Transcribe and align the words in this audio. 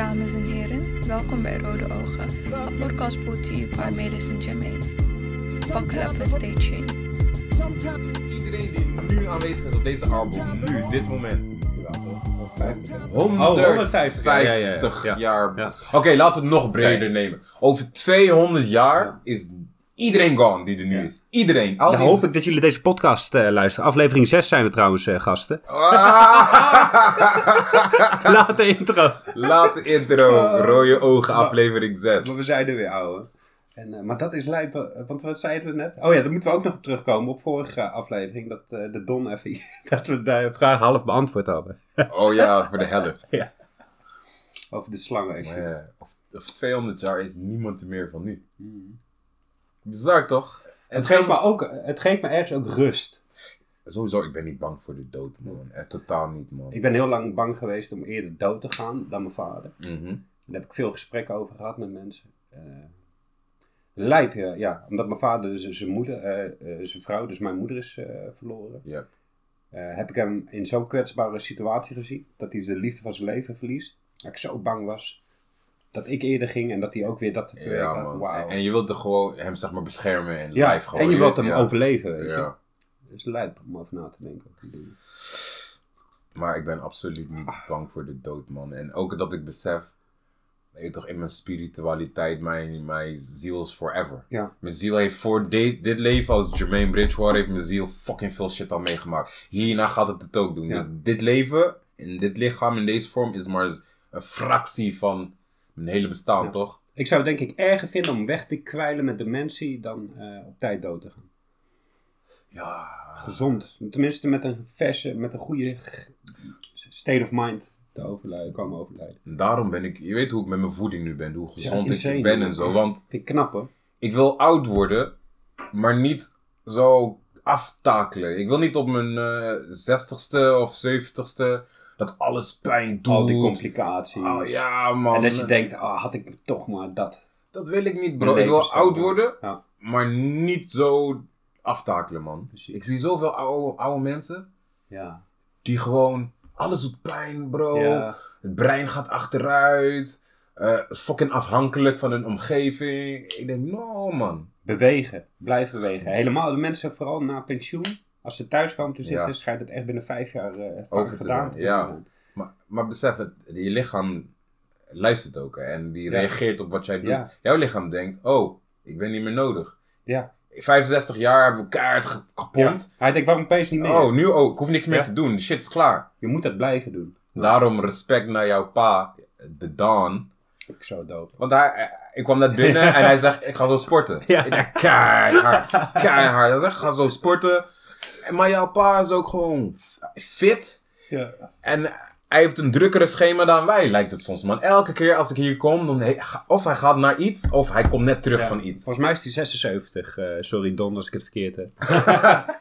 dames 0.00 0.34
en 0.34 0.44
heren. 0.44 1.06
Welkom 1.06 1.42
bij 1.42 1.58
Rode 1.58 1.84
Ogen, 1.84 2.28
een 2.68 2.76
podcast 2.78 3.24
brought 3.24 3.42
to 3.42 3.52
you 3.52 3.68
by 3.76 3.94
Melis 3.94 4.28
en 4.28 4.38
Jermaine. 4.38 4.78
Buckle 5.72 6.00
up 6.00 6.20
and 6.20 6.28
stay 6.28 6.54
tuned. 6.54 6.94
Iedereen 8.30 8.70
die 9.06 9.16
nu 9.18 9.28
aanwezig 9.28 9.64
is 9.64 9.74
op 9.74 9.84
deze 9.84 10.06
album, 10.06 10.60
nu, 10.64 10.84
dit 10.90 11.08
moment. 11.08 11.58
Oh, 11.92 11.94
150 12.60 12.96
150, 13.12 14.24
ja, 14.24 14.38
ja, 14.38 14.52
ja. 14.52 14.90
Ja. 15.02 15.18
jaar. 15.18 15.52
Ja. 15.56 15.72
Oké, 15.92 16.14
laten 16.16 16.42
we 16.42 16.48
het 16.48 16.56
nog 16.56 16.70
breder 16.70 17.10
nemen. 17.10 17.42
Over 17.58 17.92
200 17.92 18.68
jaar 18.70 19.04
Ja. 19.04 19.20
is 19.22 19.54
iedereen 20.00 20.36
gone 20.36 20.64
die 20.64 20.78
er 20.78 20.86
nu 20.86 20.96
Ja. 20.96 21.02
is. 21.02 21.26
Iedereen. 21.30 21.78
Al 21.78 21.90
Dan 21.90 22.00
die- 22.00 22.08
hoop 22.08 22.24
ik 22.24 22.32
dat 22.32 22.44
jullie 22.44 22.60
deze 22.60 22.80
podcast 22.80 23.34
eh, 23.34 23.48
luisteren. 23.50 23.88
Aflevering 23.88 24.26
6 24.28 24.48
zijn 24.48 24.64
we 24.64 24.70
trouwens, 24.70 25.06
eh, 25.06 25.20
gasten. 25.20 25.60
Ah! 25.64 25.82
Laat 28.34 28.56
de 28.56 28.66
intro. 28.78 29.10
Laat 29.34 29.74
de 29.74 29.82
intro. 29.82 30.56
Rode 30.56 31.00
ogen, 31.00 31.34
aflevering 31.34 31.96
6. 31.98 32.26
Maar 32.26 32.36
we 32.36 32.42
zijn 32.42 32.68
er 32.68 32.74
weer, 32.76 32.90
ouwe. 32.90 33.26
En, 33.74 33.94
eh, 33.94 34.00
maar 34.02 34.16
dat 34.18 34.34
is 34.34 34.46
lijp, 34.46 34.72
want 35.06 35.22
wat 35.22 35.40
zeiden 35.40 35.68
we 35.68 35.74
net? 35.74 35.94
Oh 36.00 36.14
ja, 36.14 36.20
daar 36.22 36.30
moeten 36.32 36.50
we 36.50 36.56
ook 36.56 36.64
nog 36.64 36.72
op 36.74 36.82
terugkomen 36.82 37.30
op 37.32 37.40
vorige 37.40 37.90
aflevering. 37.90 38.48
Dat 38.48 38.62
eh, 38.68 38.92
de 38.92 39.04
Don 39.04 39.28
even, 39.32 39.60
dat 39.90 40.06
we 40.06 40.22
de 40.22 40.50
vraag 40.52 40.78
half 40.78 41.04
beantwoord 41.04 41.46
hadden. 41.46 41.76
Oh 42.10 42.34
ja, 42.34 42.68
voor 42.68 42.78
de 42.78 42.84
helft. 42.84 43.28
Over 44.72 44.90
de 44.90 44.96
slangen. 44.96 45.44
Maar 45.44 45.62
ja, 45.62 45.86
of, 45.98 46.08
of 46.32 46.44
200 46.50 47.00
jaar 47.00 47.20
is 47.20 47.34
niemand 47.34 47.80
er 47.80 47.86
meer 47.86 48.08
van 48.12 48.22
nu. 48.24 48.46
Hmm. 48.56 49.00
Bizar 49.90 50.26
toch? 50.26 50.68
En 50.88 50.96
Het 50.96 51.06
geeft, 51.06 51.26
me 51.26 51.38
ook, 51.38 51.70
het 51.72 52.00
geeft 52.00 52.22
me 52.22 52.28
ergens 52.28 52.52
ook 52.52 52.74
rust. 52.74 53.22
Sowieso, 53.84 54.22
ik 54.22 54.32
ben 54.32 54.44
niet 54.44 54.58
bang 54.58 54.82
voor 54.82 54.94
de 54.94 55.10
dood, 55.10 55.36
man. 55.40 55.72
Eh, 55.72 55.84
totaal 55.84 56.28
niet, 56.28 56.50
man. 56.50 56.72
Ik 56.72 56.82
ben 56.82 56.92
heel 56.92 57.06
lang 57.06 57.34
bang 57.34 57.58
geweest 57.58 57.92
om 57.92 58.02
eerder 58.02 58.36
dood 58.36 58.60
te 58.60 58.72
gaan 58.72 59.06
dan 59.08 59.22
mijn 59.22 59.34
vader. 59.34 59.70
Mhm. 59.78 60.04
Daar 60.44 60.60
heb 60.60 60.64
ik 60.64 60.74
veel 60.74 60.92
gesprekken 60.92 61.34
over 61.34 61.56
gehad 61.56 61.78
met 61.78 61.92
mensen. 61.92 62.30
Eh 62.48 62.60
lijp, 63.92 64.34
ja, 64.34 64.54
ja. 64.54 64.86
Omdat 64.88 65.06
mijn 65.06 65.18
vader 65.18 65.50
dus 65.50 65.68
zijn 65.68 65.90
moeder, 65.90 66.22
eh, 66.22 66.86
zijn 66.86 67.02
vrouw, 67.02 67.26
dus 67.26 67.38
mijn 67.38 67.56
moeder 67.56 67.76
is 67.76 68.00
verloren. 68.32 68.82
Heb 69.70 70.08
ik 70.08 70.14
hem 70.14 70.46
in 70.50 70.66
zo'n 70.66 70.86
kwetsbare 70.86 71.38
situatie 71.38 71.96
gezien. 71.96 72.26
Dat 72.36 72.52
hij 72.52 72.64
de 72.64 72.76
liefde 72.76 73.02
van 73.02 73.12
zijn 73.12 73.28
leven 73.28 73.56
verliest. 73.56 73.98
Dat 74.16 74.30
ik 74.30 74.38
zo 74.38 74.58
bang 74.58 74.86
was 74.86 75.22
dat 75.90 76.06
ik 76.06 76.22
eerder 76.22 76.48
ging 76.48 76.72
en 76.72 76.80
dat 76.80 76.94
hij 76.94 77.06
ook 77.06 77.18
weer 77.18 77.32
dat 77.32 77.48
te 77.48 77.68
Ja, 77.70 78.02
had. 78.02 78.34
En, 78.44 78.48
en 78.48 78.62
je 78.62 78.70
wilt 78.70 78.88
er 78.88 78.94
gewoon 78.94 79.38
hem, 79.38 79.54
zeg 79.54 79.72
maar, 79.72 79.82
beschermen 79.82 80.38
en 80.38 80.52
ja, 80.52 80.72
live 80.74 80.88
gewoon. 80.88 81.04
en 81.04 81.10
je 81.10 81.16
wilt 81.16 81.36
hem 81.36 81.46
ja. 81.46 81.56
overleven, 81.56 82.16
weet 82.16 82.30
je. 82.30 82.36
Dat 82.36 83.18
is 83.18 83.24
lijp 83.24 83.60
om 83.66 83.78
over 83.78 83.94
na 83.96 84.08
te 84.08 84.16
denken. 84.24 84.50
Maar 86.32 86.56
ik 86.56 86.64
ben 86.64 86.80
absoluut 86.82 87.30
niet 87.30 87.46
bang 87.68 87.90
voor 87.90 88.04
de 88.06 88.20
dood, 88.20 88.48
man. 88.48 88.72
En 88.72 88.94
ook 88.94 89.18
dat 89.18 89.32
ik 89.32 89.44
besef, 89.44 89.82
weet 90.70 90.84
je 90.84 90.90
toch, 90.90 91.08
in 91.08 91.18
mijn 91.18 91.30
spiritualiteit, 91.30 92.40
mijn, 92.40 92.84
mijn 92.84 93.18
ziel 93.18 93.62
is 93.62 93.72
forever. 93.72 94.24
Ja. 94.28 94.54
Mijn 94.58 94.74
ziel 94.74 94.96
heeft 94.96 95.16
voor 95.16 95.48
de- 95.48 95.78
dit 95.82 95.98
leven 95.98 96.34
als 96.34 96.58
Jermaine 96.58 96.90
Bridgewater, 96.90 97.36
heeft 97.36 97.48
mijn 97.50 97.64
ziel 97.64 97.86
fucking 97.86 98.34
veel 98.34 98.50
shit 98.50 98.72
al 98.72 98.78
meegemaakt. 98.78 99.46
Hierna 99.50 99.86
gaat 99.86 100.08
het 100.08 100.22
het 100.22 100.36
ook 100.36 100.54
doen. 100.54 100.66
Ja. 100.66 100.74
Dus 100.76 100.86
dit 100.90 101.20
leven, 101.20 101.74
in 101.94 102.18
dit 102.18 102.36
lichaam, 102.36 102.76
in 102.76 102.86
deze 102.86 103.08
vorm, 103.08 103.32
is 103.34 103.46
maar 103.46 103.70
een 104.10 104.22
fractie 104.22 104.98
van 104.98 105.34
mijn 105.84 105.96
hele 105.96 106.08
bestaan, 106.08 106.44
Ja. 106.44 106.50
toch? 106.50 106.80
Ik 106.94 107.06
zou 107.06 107.22
het 107.26 107.38
denk 107.38 107.50
ik 107.50 107.58
erger 107.58 107.88
vinden 107.88 108.12
om 108.12 108.26
weg 108.26 108.46
te 108.46 108.56
kwijlen 108.56 109.04
met 109.04 109.18
dementie 109.18 109.80
dan 109.80 110.12
eh, 110.16 110.46
op 110.46 110.54
tijd 110.58 110.82
dood 110.82 111.00
te 111.00 111.10
gaan. 111.10 111.28
Ja. 112.48 112.98
gezond. 113.14 113.76
Tenminste 113.90 114.28
met 114.28 114.44
een 114.44 114.66
verse, 114.66 115.14
met 115.14 115.32
een 115.32 115.38
goede 115.38 115.76
state 116.74 117.22
of 117.22 117.30
mind 117.30 117.72
te 117.92 118.02
overlijden, 118.02 118.52
komen 118.52 118.78
overlijden. 118.78 119.18
En 119.24 119.36
daarom 119.36 119.70
ben 119.70 119.84
ik, 119.84 119.98
je 119.98 120.14
weet 120.14 120.30
hoe 120.30 120.42
ik 120.42 120.48
met 120.48 120.58
mijn 120.58 120.72
voeding 120.72 121.04
nu 121.04 121.14
ben, 121.16 121.34
hoe 121.34 121.48
gezond 121.52 121.86
insane, 121.86 122.16
ik 122.16 122.22
ben 122.22 122.42
en 122.42 122.54
zo. 122.54 122.72
Want 122.72 123.02
ik 123.08 123.24
knap 123.24 123.52
hoor. 123.52 123.70
ik 123.98 124.14
wil 124.14 124.38
oud 124.38 124.66
worden, 124.66 125.12
maar 125.72 126.00
niet 126.00 126.34
zo 126.66 127.18
aftakelen. 127.42 128.38
Ik 128.38 128.48
wil 128.48 128.58
niet 128.58 128.76
op 128.76 128.86
mijn 128.88 129.64
zestigste 129.72 130.58
of 130.60 130.74
zeventigste 130.74 131.64
dat 132.00 132.14
alles 132.18 132.58
pijn 132.58 132.98
doet. 133.02 133.14
Al 133.14 133.26
die 133.26 133.40
complicaties. 133.40 134.22
Oh 134.22 134.44
ja, 134.46 134.92
man. 134.94 135.14
En 135.14 135.22
dat 135.22 135.36
je 135.36 135.44
denkt, 135.44 135.72
oh, 135.72 136.02
had 136.02 136.14
ik 136.14 136.38
toch 136.44 136.68
maar 136.68 136.94
dat. 136.94 137.24
Dat 137.50 137.68
wil 137.68 137.84
ik 137.84 138.00
niet, 138.00 138.18
bro. 138.18 138.34
Ik 138.36 138.44
wil 138.46 138.72
oud 138.72 138.96
worden, 138.96 139.34
Ja. 139.40 139.62
maar 139.78 140.10
niet 140.14 140.70
zo 140.70 141.20
aftakelen, 141.62 142.22
man. 142.22 142.46
Precies. 142.48 142.74
Ik 142.74 142.84
zie 142.84 142.98
zoveel 142.98 143.34
oude, 143.36 143.78
oude 143.78 144.00
mensen 144.00 144.52
Ja. 144.86 145.22
die 145.62 145.78
gewoon... 145.78 146.32
Alles 146.54 146.80
doet 146.80 147.02
pijn, 147.02 147.50
bro. 147.50 147.78
ja. 147.78 148.16
Het 148.42 148.54
brein 148.54 148.88
gaat 148.88 149.08
achteruit. 149.08 150.22
eh 150.54 150.78
fucking 150.90 151.30
afhankelijk 151.30 151.98
van 151.98 152.10
hun 152.10 152.26
omgeving. 152.26 153.32
Ik 153.32 153.46
denk, 153.46 153.70
no, 153.70 154.10
man. 154.10 154.48
Bewegen. 154.62 155.24
Blijf 155.36 155.70
bewegen. 155.70 156.12
Helemaal 156.12 156.50
de 156.50 156.56
mensen, 156.56 156.92
vooral 156.92 157.20
na 157.22 157.40
pensioen. 157.40 157.84
Als 158.22 158.36
ze 158.36 158.48
thuis 158.48 158.74
komen 158.74 158.94
te 158.94 159.02
zitten, 159.02 159.26
Ja. 159.26 159.32
schijnt 159.32 159.60
het 159.60 159.70
echt 159.70 159.84
binnen 159.86 160.04
vijf 160.04 160.32
jaar 160.32 160.54
eh 160.54 160.82
vaak 160.84 160.98
Over 160.98 161.16
gedaan 161.16 161.50
te 161.50 161.58
ja. 161.60 161.98
Maar, 162.34 162.52
maar 162.66 162.86
besef 162.86 163.16
het, 163.16 163.32
je 163.46 163.70
lichaam 163.70 164.34
luistert 164.90 165.36
ook 165.38 165.56
hè, 165.56 165.62
en 165.62 165.92
die 165.92 166.10
Ja. 166.10 166.18
reageert 166.18 166.60
op 166.60 166.70
wat 166.70 166.86
jij 166.86 167.00
doet. 167.00 167.08
Ja. 167.08 167.30
Jouw 167.42 167.56
lichaam 167.56 167.90
denkt, 167.90 168.18
oh, 168.22 168.60
ik 168.82 168.98
ben 168.98 169.10
niet 169.10 169.22
meer 169.22 169.32
nodig. 169.32 169.76
Ja. 170.02 170.32
65 170.54 171.16
jaar 171.16 171.44
hebben 171.44 171.66
we 171.70 171.76
ja. 171.78 172.00
gepompt. 172.34 172.94
Hij 172.98 173.12
denkt, 173.12 173.26
waarom 173.26 173.44
opeens 173.44 173.70
niet 173.70 173.80
meer? 173.80 173.90
Oh, 173.90 174.12
nu 174.12 174.26
ook. 174.30 174.52
Ik 174.52 174.58
hoef 174.58 174.70
niks 174.70 174.86
meer 174.86 175.02
te 175.02 175.12
doen. 175.12 175.36
De 175.36 175.42
shit 175.42 175.60
is 175.60 175.68
klaar. 175.68 176.08
Je 176.18 176.26
moet 176.26 176.42
dat 176.42 176.56
blijven 176.56 176.92
doen. 176.92 177.16
Daarom 177.32 177.80
respect 177.80 178.26
naar 178.26 178.46
jouw 178.46 178.66
pa, 178.70 179.14
de 179.58 179.74
Don. 179.74 180.30
Ik 180.66 180.82
zo 180.84 181.04
dood. 181.04 181.30
Want 181.36 181.52
hij, 181.52 181.72
hij- 181.74 181.98
ik 182.12 182.24
kwam 182.24 182.38
net 182.38 182.54
binnen 182.54 182.82
en 182.94 183.04
hij 183.04 183.18
zegt, 183.18 183.46
ik 183.46 183.54
ga 183.54 183.66
zo 183.66 183.76
sporten. 183.76 184.20
Ja. 184.26 184.44
Ik 184.44 184.50
denk, 184.52 184.74
keihard, 184.74 185.70
keihard. 185.92 186.50
Hij 186.50 186.60
zegt, 186.60 186.72
ik 186.74 186.78
ga 186.82 186.90
zo 186.90 187.08
sporten. 187.08 187.64
En- 188.30 188.36
Maar 188.36 188.50
jouw 188.50 188.70
pa 188.70 189.00
is 189.00 189.10
ook 189.10 189.28
gewoon 189.28 189.76
fit. 190.14 190.82
Ja. 191.08 191.30
En 191.60 191.80
hij 192.28 192.40
heeft 192.40 192.58
een 192.58 192.70
drukkere 192.70 193.06
schema 193.06 193.44
dan 193.44 193.66
wij, 193.66 193.88
lijkt 193.90 194.10
het 194.10 194.20
soms, 194.20 194.42
man. 194.42 194.62
Elke 194.62 194.92
keer 194.92 195.14
als 195.14 195.30
ik 195.30 195.36
hier 195.36 195.56
kom, 195.56 195.86
dan 195.86 196.00
he- 196.00 196.16
of 196.46 196.64
hij 196.64 196.74
gaat 196.76 196.96
naar 196.96 197.16
iets, 197.18 197.50
of 197.50 197.70
hij 197.72 197.88
komt 197.88 198.04
net 198.04 198.22
terug 198.22 198.40
Ja. 198.40 198.46
van 198.46 198.64
iets. 198.64 198.82
Volgens 198.84 199.04
mij 199.04 199.12
is 199.14 199.22
die 199.22 199.32
76. 199.32 200.16
eh, 200.18 200.26
sorry 200.40 200.74
Don 200.74 200.96
als 200.96 201.06
ik 201.06 201.12
het 201.12 201.22
verkeerd 201.22 201.56
heb. 201.56 201.68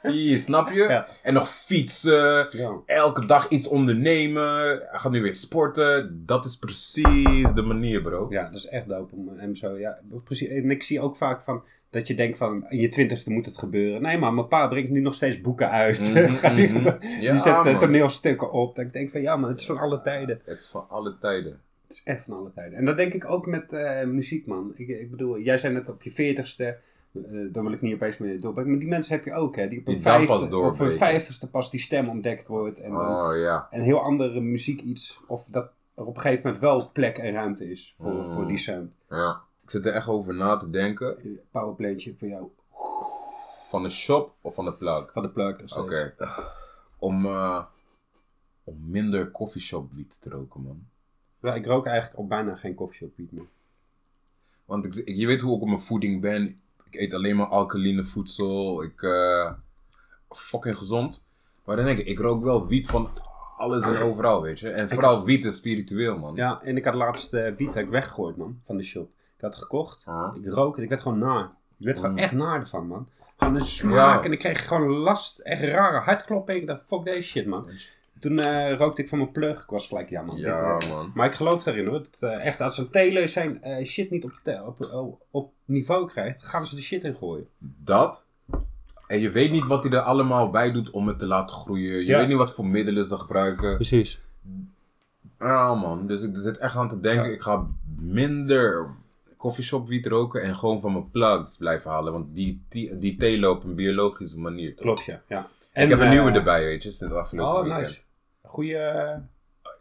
Hier, 0.14 0.40
snap 0.40 0.70
je? 0.72 0.84
Ja. 0.84 1.08
En 1.24 1.34
nog 1.34 1.50
fietsen, 1.50 2.48
Ja. 2.52 2.72
elke 2.86 3.26
dag 3.26 3.48
iets 3.50 3.68
ondernemen. 3.68 4.68
Hij 4.70 5.00
gaat 5.00 5.12
nu 5.12 5.22
weer 5.22 5.36
sporten. 5.36 6.24
Dat 6.26 6.46
is 6.46 6.56
precies 6.58 7.54
de 7.54 7.62
manier, 7.62 8.02
bro. 8.02 8.28
Ja, 8.30 8.44
dat 8.44 8.54
is 8.60 8.66
echt 8.68 8.88
dope 8.88 9.16
om 9.16 9.30
hem 9.38 9.56
zo. 9.56 9.78
Ja, 9.78 9.98
precies. 10.24 10.50
En 10.50 10.72
ik 10.72 10.84
zie 10.84 11.02
ook 11.02 11.16
vaak 11.18 11.42
van 11.44 11.64
dat 11.90 12.08
je 12.08 12.14
denkt 12.16 12.38
van 12.38 12.66
in 12.70 12.80
je 12.80 12.90
twintigste 12.90 13.32
moet 13.32 13.46
het 13.46 13.58
gebeuren. 13.58 14.02
Nee, 14.02 14.18
maar 14.18 14.34
mijn 14.34 14.48
pa 14.48 14.68
brengt 14.68 14.90
nu 14.90 15.00
nog 15.00 15.14
steeds 15.14 15.42
boeken 15.42 15.70
uit. 15.70 16.00
Mhm, 16.00 16.56
die, 16.56 16.74
mhm. 16.74 16.86
Ja, 17.22 17.32
die 17.32 17.40
zet 17.42 17.66
eh, 17.66 17.80
toneelstukken 17.80 18.52
op. 18.52 18.76
Dat 18.76 18.86
ik 18.86 18.94
denk 18.94 19.10
van 19.10 19.22
ja, 19.22 19.36
maar 19.36 19.50
het 19.50 19.60
is 19.60 19.66
van 19.66 19.78
alle 19.80 20.02
tijden. 20.02 20.42
Het 20.46 20.60
is 20.60 20.70
van 20.70 20.86
alle 20.90 21.18
tijden. 21.22 21.52
Het 21.88 21.92
is 21.98 22.02
echt 22.04 22.24
van 22.28 22.38
alle 22.38 22.52
tijden. 22.56 22.78
En 22.78 22.86
dat 22.86 22.98
denk 22.98 23.14
ik 23.14 23.30
ook 23.30 23.46
met 23.46 23.74
eh, 23.74 24.04
muziek, 24.06 24.46
man. 24.46 24.72
Ik, 24.76 24.88
ik 24.88 25.12
bedoel, 25.12 25.40
jij 25.40 25.58
zei 25.58 25.74
net 25.74 25.90
op 25.90 26.02
je 26.02 26.12
veertigste. 26.12 26.64
eh 27.14 27.22
dan 27.52 27.64
wil 27.64 27.74
ik 27.74 27.82
niet 27.82 27.94
opeens 27.94 28.18
meer 28.18 28.42
doorbreken. 28.42 28.72
Maar 28.72 28.80
die 28.80 28.90
mensen 28.90 29.16
heb 29.16 29.26
je 29.26 29.34
ook, 29.34 29.56
hè? 29.56 29.68
Die 29.68 29.80
op 29.80 29.86
hun 29.86 30.02
vijftig- 30.02 30.98
vijftigste 30.98 31.50
pas 31.50 31.72
die 31.72 31.80
stem 31.80 32.10
ontdekt 32.10 32.48
wordt. 32.48 32.80
En 32.80 32.96
Oh 32.96 33.32
ja. 33.38 33.68
een 33.72 33.82
heel 33.82 34.02
andere 34.02 34.40
muziek 34.42 34.82
iets. 34.82 35.20
Of 35.28 35.46
dat 35.46 35.72
er 35.96 36.06
op 36.06 36.16
een 36.16 36.22
gegeven 36.22 36.42
moment 36.44 36.62
wel 36.62 36.90
plek 36.94 37.18
en 37.18 37.34
ruimte 37.34 37.70
is 37.70 37.96
voor, 37.98 38.12
Mm. 38.14 38.26
voor 38.32 38.48
die 38.48 38.58
sound. 38.58 38.92
ja. 39.10 39.42
Ik 39.70 39.76
zit 39.76 39.86
er 39.86 39.94
echt 39.94 40.08
over 40.08 40.34
na 40.34 40.58
te 40.58 40.70
denken. 40.70 41.40
Powerplaytje 41.52 42.14
voor 42.18 42.28
jou. 42.28 42.48
Van 43.70 43.84
de 43.84 43.90
shop 43.90 44.36
of 44.42 44.56
van 44.56 44.66
de 44.66 44.74
plug? 44.74 45.12
Van 45.12 45.22
de 45.24 45.30
plug. 45.30 45.58
dus 45.58 45.76
Oké. 45.78 46.16
Om, 47.00 47.26
eh, 47.26 47.64
om 48.64 48.76
minder 48.86 49.32
coffeeshop 49.32 49.92
wiet 49.94 50.22
te 50.22 50.30
roken, 50.30 50.62
man. 50.62 50.84
Ja, 51.42 51.54
ik 51.54 51.66
rook 51.66 51.86
eigenlijk 51.86 52.18
al 52.18 52.28
bijna 52.28 52.56
geen 52.56 52.76
coffeeshop 52.76 53.12
wiet 53.16 53.32
meer. 53.32 53.48
Want 54.66 54.86
ik, 54.86 54.96
ik- 54.96 55.16
je 55.16 55.28
weet 55.28 55.42
hoe 55.42 55.56
ik 55.56 55.62
op 55.62 55.68
mijn 55.68 55.80
voeding 55.80 56.22
ben. 56.22 56.62
Ik 56.90 56.96
eet 56.96 57.14
alleen 57.14 57.36
maar 57.36 57.48
alkaline 57.48 58.04
voedsel. 58.04 58.84
Ik, 58.84 59.02
eh 59.02 59.52
fucking 60.30 60.78
gezond. 60.78 61.24
Maar 61.66 61.76
dan 61.76 61.86
denk 61.86 61.98
ik, 62.00 62.08
ik 62.08 62.20
rook 62.20 62.44
wel 62.44 62.68
wiet 62.68 62.88
van 62.88 63.10
alles 63.58 63.84
en 63.84 63.98
overal, 64.02 64.42
weet 64.42 64.60
je. 64.60 64.70
En 64.70 64.90
vooral 64.90 65.24
wiet 65.24 65.46
is 65.46 65.56
spiritueel, 65.56 66.18
man. 66.18 66.36
Ja, 66.36 66.62
en 66.62 66.78
ik 66.78 66.86
had 66.86 66.94
laatst 66.94 67.34
eh, 67.34 67.56
wiet 67.56 67.74
heb 67.74 67.84
ik 67.86 67.92
weggegooid, 67.92 68.38
man. 68.38 68.62
Van 68.66 68.78
de 68.78 68.84
shop. 68.84 69.10
Ik 69.40 69.46
had 69.46 69.54
het 69.54 69.64
gekocht. 69.64 70.02
Ah. 70.06 70.36
Ik 70.36 70.46
rook 70.54 70.76
het. 70.76 70.84
Ik 70.84 70.90
werd 70.90 71.02
gewoon 71.02 71.20
naar. 71.20 71.44
Ik 71.78 71.86
werd 71.86 71.98
gewoon 71.98 72.12
Mm. 72.12 72.18
echt 72.18 72.34
naar 72.34 72.60
ervan, 72.60 72.88
man. 72.88 73.08
Gewoon 73.38 73.56
een 73.56 73.62
smaak. 73.62 74.20
Ja. 74.20 74.24
En 74.24 74.32
ik 74.32 74.40
kreeg 74.40 74.68
gewoon 74.68 74.88
last. 74.90 75.40
Echt 75.40 75.64
rare 75.64 76.00
hartklopping. 76.00 76.62
Ik 76.62 76.68
dacht, 76.68 76.84
fuck 76.88 77.06
deze 77.06 77.22
shit, 77.28 77.46
man. 77.48 77.70
Toen 78.20 78.40
eh, 78.40 78.78
rookte 78.78 79.02
ik 79.02 79.10
van 79.10 79.18
mijn 79.18 79.32
plug. 79.32 79.64
Ik 79.64 79.70
was 79.70 79.88
gelijk, 79.88 80.10
ja, 80.10 80.22
man. 80.22 80.38
Ja, 80.38 80.80
dit- 80.80 80.90
man. 80.90 81.12
Maar 81.14 81.28
ik 81.28 81.34
geloof 81.34 81.64
daarin, 81.64 81.88
hoor. 81.88 82.08
Dat, 82.20 82.32
eh, 82.32 82.46
echt, 82.46 82.62
als 82.62 82.78
een 82.78 82.90
teler 82.90 83.28
zijn 83.28 83.64
eh, 83.64 83.86
shit 83.86 84.10
niet 84.12 84.24
op, 84.24 84.32
op, 84.66 84.92
op, 84.94 85.22
op 85.32 85.52
niveau 85.66 86.08
krijgt, 86.08 86.46
gaan 86.46 86.66
ze 86.66 86.76
de 86.76 86.82
shit 86.82 87.04
in 87.04 87.16
gooien. 87.16 87.48
Dat. 87.84 88.28
En 89.08 89.20
je 89.20 89.30
weet 89.32 89.52
niet 89.52 89.66
wat 89.66 89.84
hij 89.84 89.92
er 89.92 90.00
allemaal 90.00 90.50
bij 90.50 90.72
doet 90.72 90.90
om 90.90 91.08
het 91.08 91.20
te 91.20 91.26
laten 91.26 91.56
groeien. 91.56 91.94
Je 91.96 92.06
Ja. 92.06 92.18
weet 92.18 92.28
niet 92.28 92.38
wat 92.38 92.54
voor 92.54 92.66
middelen 92.66 93.06
ze 93.06 93.18
gebruiken. 93.18 93.76
Precies. 93.76 94.20
Ja 95.40 95.76
man, 95.76 96.08
dus 96.08 96.22
ik 96.22 96.30
zit 96.38 96.58
echt 96.58 96.76
aan 96.76 96.90
te 96.90 97.00
denken, 97.00 97.28
Ja. 97.28 97.34
ik 97.34 97.42
ga 97.42 97.68
minder 98.00 98.88
coffeeshop 99.40 99.88
wiet 99.88 100.06
roken 100.06 100.42
en 100.42 100.56
gewoon 100.56 100.82
van 100.82 100.92
mijn 100.92 101.10
plugs 101.12 101.58
blijven 101.58 101.92
halen. 101.92 102.14
Want 102.14 102.36
die, 102.36 102.62
die, 102.70 102.98
die 102.98 103.16
telen 103.16 103.50
op 103.52 103.64
een 103.64 103.76
biologische 103.76 104.40
manier. 104.40 104.70
toch? 104.76 104.82
Klopt, 104.86 105.06
ja. 105.06 105.22
ja. 105.28 105.48
ik 105.74 105.90
heb 105.90 106.00
een 106.00 106.10
nieuwe 106.10 106.30
eh, 106.30 106.36
erbij, 106.36 106.64
weet 106.64 106.84
je, 106.84 106.92
sinds 106.92 107.14
afgelopen 107.14 107.54
Oh, 107.60 107.64
weekend. 107.64 107.88
nice. 107.88 108.00
Goeie... 108.42 108.78
eh, 108.78 109.18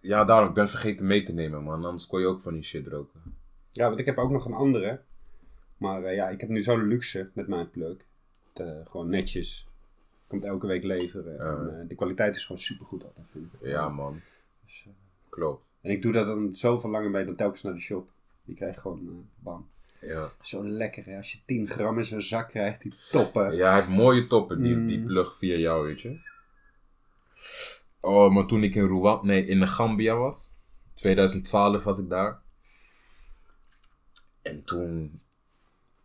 Ja, 0.01 0.25
daarom, 0.25 0.49
ik 0.49 0.55
ben 0.55 0.69
vergeten 0.69 1.07
mee 1.07 1.23
te 1.23 1.33
nemen 1.33 1.63
man, 1.63 1.85
anders 1.85 2.07
kon 2.07 2.21
je 2.21 2.27
ook 2.27 2.41
van 2.43 2.53
die 2.55 2.63
shit 2.63 2.87
roken. 2.87 3.21
Ja, 3.73 3.87
want 3.89 3.99
ik 3.99 4.07
heb 4.07 4.19
ook 4.19 4.31
nog 4.31 4.45
een 4.45 4.53
andere. 4.55 5.01
Maar 5.77 6.03
eh, 6.05 6.15
ja, 6.15 6.29
ik 6.29 6.41
heb 6.41 6.49
nu 6.49 6.61
zo'n 6.61 6.87
luxe 6.89 7.31
met 7.35 7.49
mijn 7.49 7.71
plug. 7.71 7.97
Het, 8.55 8.89
gewoon 8.89 9.09
netjes. 9.09 9.67
Komt 10.27 10.45
elke 10.45 10.67
week 10.67 10.83
leveren. 10.85 11.41
En, 11.41 11.89
de 11.89 11.95
kwaliteit 11.95 12.35
is 12.37 12.45
gewoon 12.47 12.63
supergoed 12.63 13.05
altijd, 13.05 13.27
vind 13.31 13.53
ik. 13.53 13.69
Ja 13.69 13.89
man, 13.89 14.21
Dus, 14.65 14.87
klopt. 15.29 15.65
en 15.81 15.91
ik 15.91 16.03
doe 16.03 16.13
dat 16.13 16.27
dan 16.27 16.55
zoveel 16.55 16.91
langer 16.91 17.11
mee 17.11 17.25
dan 17.25 17.37
telkens 17.37 17.63
naar 17.63 17.73
de 17.75 17.81
shop. 17.81 18.09
Die 18.49 18.57
krijg 18.57 18.81
gewoon 18.81 18.99
eh, 19.09 19.45
bam. 19.45 19.69
Ja. 20.01 20.31
Zo 20.43 20.65
lekker 20.69 21.05
hè. 21.05 21.17
Als 21.17 21.33
je 21.33 21.39
10 21.47 21.69
gram 21.69 21.99
in 21.99 22.05
zo'n 22.05 22.21
zak 22.21 22.49
krijgt, 22.49 22.83
die 22.83 22.95
toppen. 23.11 23.57
ja, 23.57 23.67
hij 23.69 23.77
heeft 23.77 23.89
mooie 23.93 24.27
toppen, 24.27 24.63
die, 24.63 24.77
Mm. 24.77 24.87
die 24.87 25.01
plug 25.05 25.37
via 25.37 25.57
jou, 25.57 25.87
weet 25.87 26.01
je. 26.01 26.19
Oh, 28.01 28.33
maar 28.35 28.47
toen 28.47 28.63
ik 28.63 28.75
in 28.75 28.85
Rwanda, 28.87 29.27
nee, 29.27 29.47
in 29.47 29.69
Gambia 29.69 30.17
was, 30.17 30.51
2012 30.95 31.85
was 31.85 31.99
ik 31.99 32.09
daar. 32.09 32.41
En 34.43 34.65
toen, 34.65 35.21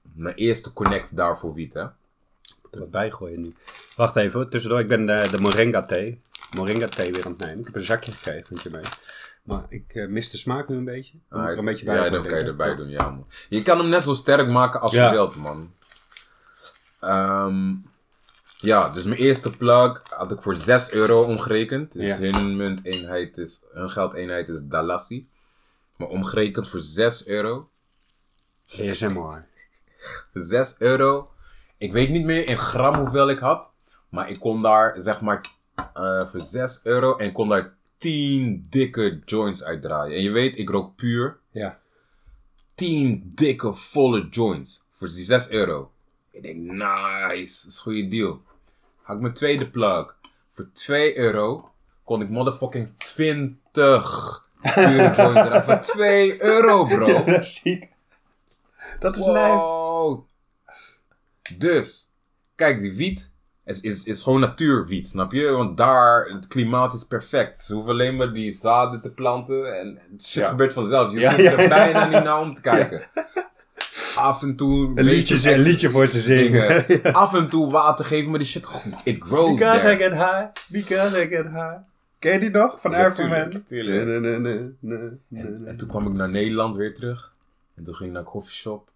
mijn 0.02 0.36
eerste 0.36 0.74
connect 0.74 1.16
daar 1.16 1.40
voor 1.40 1.54
wiet, 1.54 1.74
hè. 1.74 1.82
er 1.82 2.80
wat 2.80 2.92
bijgooien 2.92 3.42
nu. 3.42 3.54
Wacht 3.96 4.16
even, 4.16 4.50
tussendoor. 4.50 4.80
Ik 4.80 4.88
ben 4.88 5.06
de, 5.06 5.28
de 5.32 5.40
Moringa 5.42 5.86
thee. 5.86 6.20
Moringa 6.56 6.88
thee 6.88 7.12
weer 7.12 7.26
aan 7.26 7.32
het 7.32 7.40
nemen. 7.42 7.60
Ik 7.60 7.66
heb 7.66 7.76
een 7.76 7.82
zakje 7.82 8.12
gekregen 8.12 8.48
van 8.48 8.58
je 8.64 8.70
mee. 8.70 8.84
Maar 9.44 9.64
ik 9.70 9.94
eh, 9.94 10.08
mis 10.08 10.30
de 10.30 10.38
smaak 10.38 10.68
nu 10.70 10.76
een 10.76 10.86
beetje. 10.86 11.18
Ik 11.18 11.24
er 11.30 11.58
een 11.58 11.66
beetje 11.66 11.86
bij 11.86 11.96
ja, 11.96 12.10
dat 12.10 12.26
kan 12.26 12.38
je 12.40 12.44
erbij 12.46 12.76
doen, 12.76 12.90
ja 12.90 13.10
man. 13.10 13.28
Je 13.50 13.62
kan 13.62 13.78
hem 13.78 13.90
net 13.90 14.04
zo 14.04 14.14
sterk 14.14 14.48
maken 14.48 14.82
als 14.82 14.92
Ja. 14.94 15.06
je 15.06 15.12
wilt, 15.12 15.36
man. 15.36 15.74
Ehm, 17.00 17.74
ja, 18.58 18.90
dus 18.90 19.04
mijn 19.04 19.20
eerste 19.20 19.50
plug 19.50 20.02
had 20.10 20.32
ik 20.32 20.42
voor 20.42 20.56
6 20.56 20.92
euro 20.92 21.22
omgerekend. 21.24 21.92
Dus 21.92 22.18
Ja. 22.18 22.32
hun 22.32 22.56
munteenheid 22.58 23.38
is, 23.38 23.62
hun 23.74 23.90
geldeenheid 23.90 24.50
is 24.50 24.62
Dalassi. 24.64 25.30
Maar 25.96 26.08
omgerekend 26.08 26.70
voor 26.70 26.80
6 26.80 27.28
euro. 27.28 27.70
ASMR. 28.80 29.46
6 30.34 30.76
euro. 30.90 31.32
Ik 31.78 31.92
weet 31.92 32.10
niet 32.10 32.26
meer 32.26 32.48
in 32.50 32.58
gram 32.58 32.96
hoeveel 32.96 33.30
ik 33.30 33.40
had. 33.40 33.74
Maar 34.10 34.30
ik 34.30 34.40
kon 34.40 34.62
daar, 34.62 34.96
zeg 35.02 35.22
maar, 35.22 35.42
eh, 35.94 36.26
voor 36.28 36.40
6 36.42 36.80
euro. 36.84 37.16
En 37.18 37.28
ik 37.28 37.34
kon 37.34 37.50
daar 37.50 37.74
10 38.04 38.68
dikke 38.70 39.22
joints 39.26 39.64
uitdraaien. 39.64 40.16
En 40.16 40.24
je 40.24 40.32
weet, 40.32 40.58
ik 40.58 40.70
rook 40.70 40.96
puur. 40.96 41.40
Ja. 41.52 41.80
10 42.76 43.32
dikke, 43.36 43.74
volle 43.74 44.28
joints. 44.30 44.84
Voor 44.92 45.08
die 45.08 45.24
6 45.24 45.50
euro. 45.50 45.92
Ik 46.32 46.44
denk, 46.44 46.56
nice. 46.56 47.64
Dat 47.64 47.72
is 47.72 47.76
een 47.76 47.82
goede 47.82 48.08
deal. 48.08 48.42
Had 49.02 49.16
ik 49.16 49.22
mijn 49.22 49.34
tweede 49.34 49.70
plug. 49.70 50.16
Voor 50.50 50.70
2 50.74 51.18
euro 51.18 51.72
kon 52.04 52.22
ik 52.22 52.30
motherfucking 52.30 52.98
20 52.98 54.50
pure 54.62 55.14
joints 55.18 55.18
draaien. 55.18 55.64
Voor 55.64 55.80
2 55.80 56.44
euro, 56.44 56.86
bro. 56.86 57.24
dat 57.26 57.40
is 57.40 57.56
ziek. 57.64 57.88
Dat 59.00 59.16
is. 59.16 59.22
Wow. 59.22 60.28
Dus, 61.58 62.14
kijk, 62.56 62.80
die 62.80 62.94
wiet 62.94 63.33
is, 63.66 63.82
is, 63.82 64.04
is 64.04 64.24
gewoon 64.24 64.40
natuurwiet, 64.40 65.10
snap 65.10 65.32
je? 65.32 65.50
Want 65.50 65.78
daar, 65.78 66.26
het 66.26 66.48
klimaat 66.48 66.94
is 66.94 67.04
perfect. 67.04 67.60
Ze 67.60 67.74
hoeven 67.74 67.92
alleen 67.92 68.16
maar 68.16 68.34
die 68.34 68.54
zaden 68.54 69.02
te 69.02 69.12
planten 69.12 69.80
en 69.80 70.00
het 70.12 70.26
shit 70.26 70.44
Ja. 70.44 70.50
gebeurt 70.50 70.74
vanzelf. 70.74 71.12
Je 71.14 71.20
Ja, 71.20 71.30
zit 71.36 71.40
ja, 71.46 71.52
er 71.52 71.62
ja. 71.62 71.68
bijna 71.68 72.06
niet 72.08 72.24
naar 72.24 72.40
om 72.42 72.54
te 72.54 72.62
kijken. 72.62 73.02
Af 74.16 74.42
en 74.42 74.56
toe... 74.56 74.92
Een 74.96 75.04
liedje, 75.06 75.52
een 75.54 75.60
liedje 75.60 75.90
voor 75.90 76.08
ze 76.08 76.20
zingen. 76.20 76.86
Af 77.14 77.34
en 77.34 77.50
toe 77.50 77.72
water 77.72 78.06
geven, 78.06 78.30
maar 78.30 78.40
die 78.40 78.48
shit, 78.48 78.68
it 79.04 79.24
grows 79.24 79.54
Because 79.60 79.80
there. 79.80 79.94
I 79.96 79.98
get 79.98 80.12
high, 80.12 80.46
because 80.68 81.24
I 81.24 81.28
get 81.28 81.46
high. 81.46 81.76
Ken 82.20 82.34
je 82.34 82.40
die 82.40 82.50
nog? 82.50 82.82
Van 82.82 82.92
Ja, 82.92 82.98
Air 82.98 83.14
tuurlijk, 83.14 83.54
Man? 83.54 83.64
tuurlijk. 83.66 84.06
Nee, 84.06 84.20
nee, 84.20 84.38
nee, 84.40 84.70
nee, 84.80 85.10
nee, 85.28 85.44
En, 85.44 85.62
en 85.66 85.78
toen 85.78 85.88
kwam 85.88 86.08
ik 86.08 86.14
naar 86.14 86.30
Nederland 86.30 86.76
weer 86.76 86.94
terug. 86.96 87.32
En 87.76 87.84
toen 87.84 87.96
ging 87.96 88.10
ik 88.10 88.16
naar 88.16 88.24
een 88.26 88.32
coffeeshop. 88.32 88.90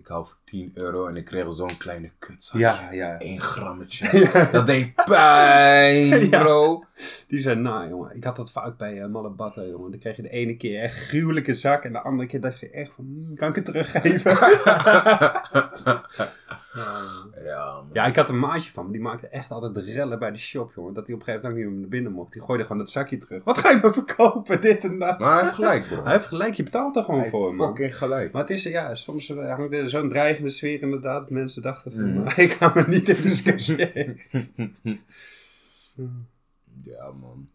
Ik 0.00 0.06
hou 0.06 0.26
voor 0.26 0.36
10 0.44 0.70
euro 0.74 1.06
en 1.06 1.16
ik 1.16 1.24
kreeg 1.24 1.52
zo'n 1.52 1.76
kleine 1.78 2.10
kutzakje. 2.18 2.58
Ja, 2.58 2.88
ja. 2.90 3.18
1 3.18 3.40
grammetje. 3.40 4.30
Dat 4.52 4.66
deed 4.66 4.94
pijn, 4.94 6.30
bro. 6.30 6.84
Die 7.28 7.38
zijn 7.38 7.62
na, 7.62 7.88
jongen. 7.88 8.16
Ik 8.16 8.24
had 8.24 8.36
dat 8.36 8.50
vaak 8.50 8.76
bij 8.76 8.94
uh, 8.98 9.06
Malabatta, 9.06 9.62
jongen. 9.64 9.90
Dan 9.90 10.00
kreeg 10.00 10.16
je 10.16 10.22
de 10.22 10.28
ene 10.30 10.56
keer 10.56 10.82
echt 10.82 10.96
gruwelijke 11.08 11.54
zak. 11.54 11.84
En 11.84 11.92
de 11.92 12.00
andere 12.02 12.28
keer 12.28 12.40
dacht 12.40 12.58
je 12.60 12.70
echt 12.70 12.90
van, 12.96 13.04
hmm, 13.04 13.34
kan 13.36 13.48
ik 13.48 13.54
het 13.54 13.64
teruggeven? 13.64 14.36
Ja, 17.44 17.82
ja, 17.92 18.04
ik 18.06 18.16
had 18.16 18.28
een 18.28 18.38
maatje 18.38 18.70
van. 18.70 18.92
Die 18.92 19.00
maakte 19.00 19.28
echt 19.28 19.50
altijd 19.50 19.76
rellen 19.76 20.18
bij 20.18 20.30
de 20.30 20.38
shop, 20.38 20.72
jongen. 20.74 20.94
Dat 20.94 21.06
hij 21.06 21.14
op 21.14 21.20
een 21.20 21.26
gegeven 21.26 21.48
moment 21.50 21.68
niet 21.70 21.78
meer 21.80 21.88
binnen 21.88 22.12
mocht. 22.12 22.32
Die 22.32 22.42
gooide 22.42 22.62
gewoon 22.64 22.78
dat 22.78 22.90
zakje 22.90 23.16
terug. 23.16 23.44
Wat 23.44 23.58
ga 23.58 23.70
je 23.70 23.78
me 23.82 23.92
verkopen, 23.92 24.60
dit 24.60 24.84
en 24.84 24.98
dat? 24.98 25.18
Maar 25.18 25.32
hij 25.34 25.42
heeft 25.42 25.54
gelijk, 25.54 25.86
bro. 25.88 26.02
Hij 26.02 26.12
heeft 26.12 26.26
gelijk, 26.26 26.54
je 26.54 26.62
betaalt 26.62 26.96
er 26.96 27.02
gewoon 27.04 27.20
Hij 27.20 27.30
voor, 27.30 27.54
man. 27.54 27.66
fucking 27.68 27.96
gelijk. 27.96 28.32
Maar 28.32 28.42
het 28.42 28.50
is, 28.50 28.62
ja, 28.62 28.94
soms 28.94 29.30
eh, 29.30 29.54
hangt 29.54 29.72
er 29.74 29.88
zo'n 29.88 30.08
dreigende 30.08 30.50
sfeer 30.50 30.82
inderdaad. 30.82 31.20
Dat 31.20 31.30
mensen 31.30 31.62
dachten 31.62 31.92
van, 31.92 32.12
Mm. 32.12 32.22
"Maar 32.22 32.38
ik 32.46 32.52
ga 32.52 32.72
me 32.74 32.84
niet 32.86 33.08
in 33.08 33.22
discussiëren. 33.22 34.18
Ja, 36.82 37.10
man. 37.12 37.48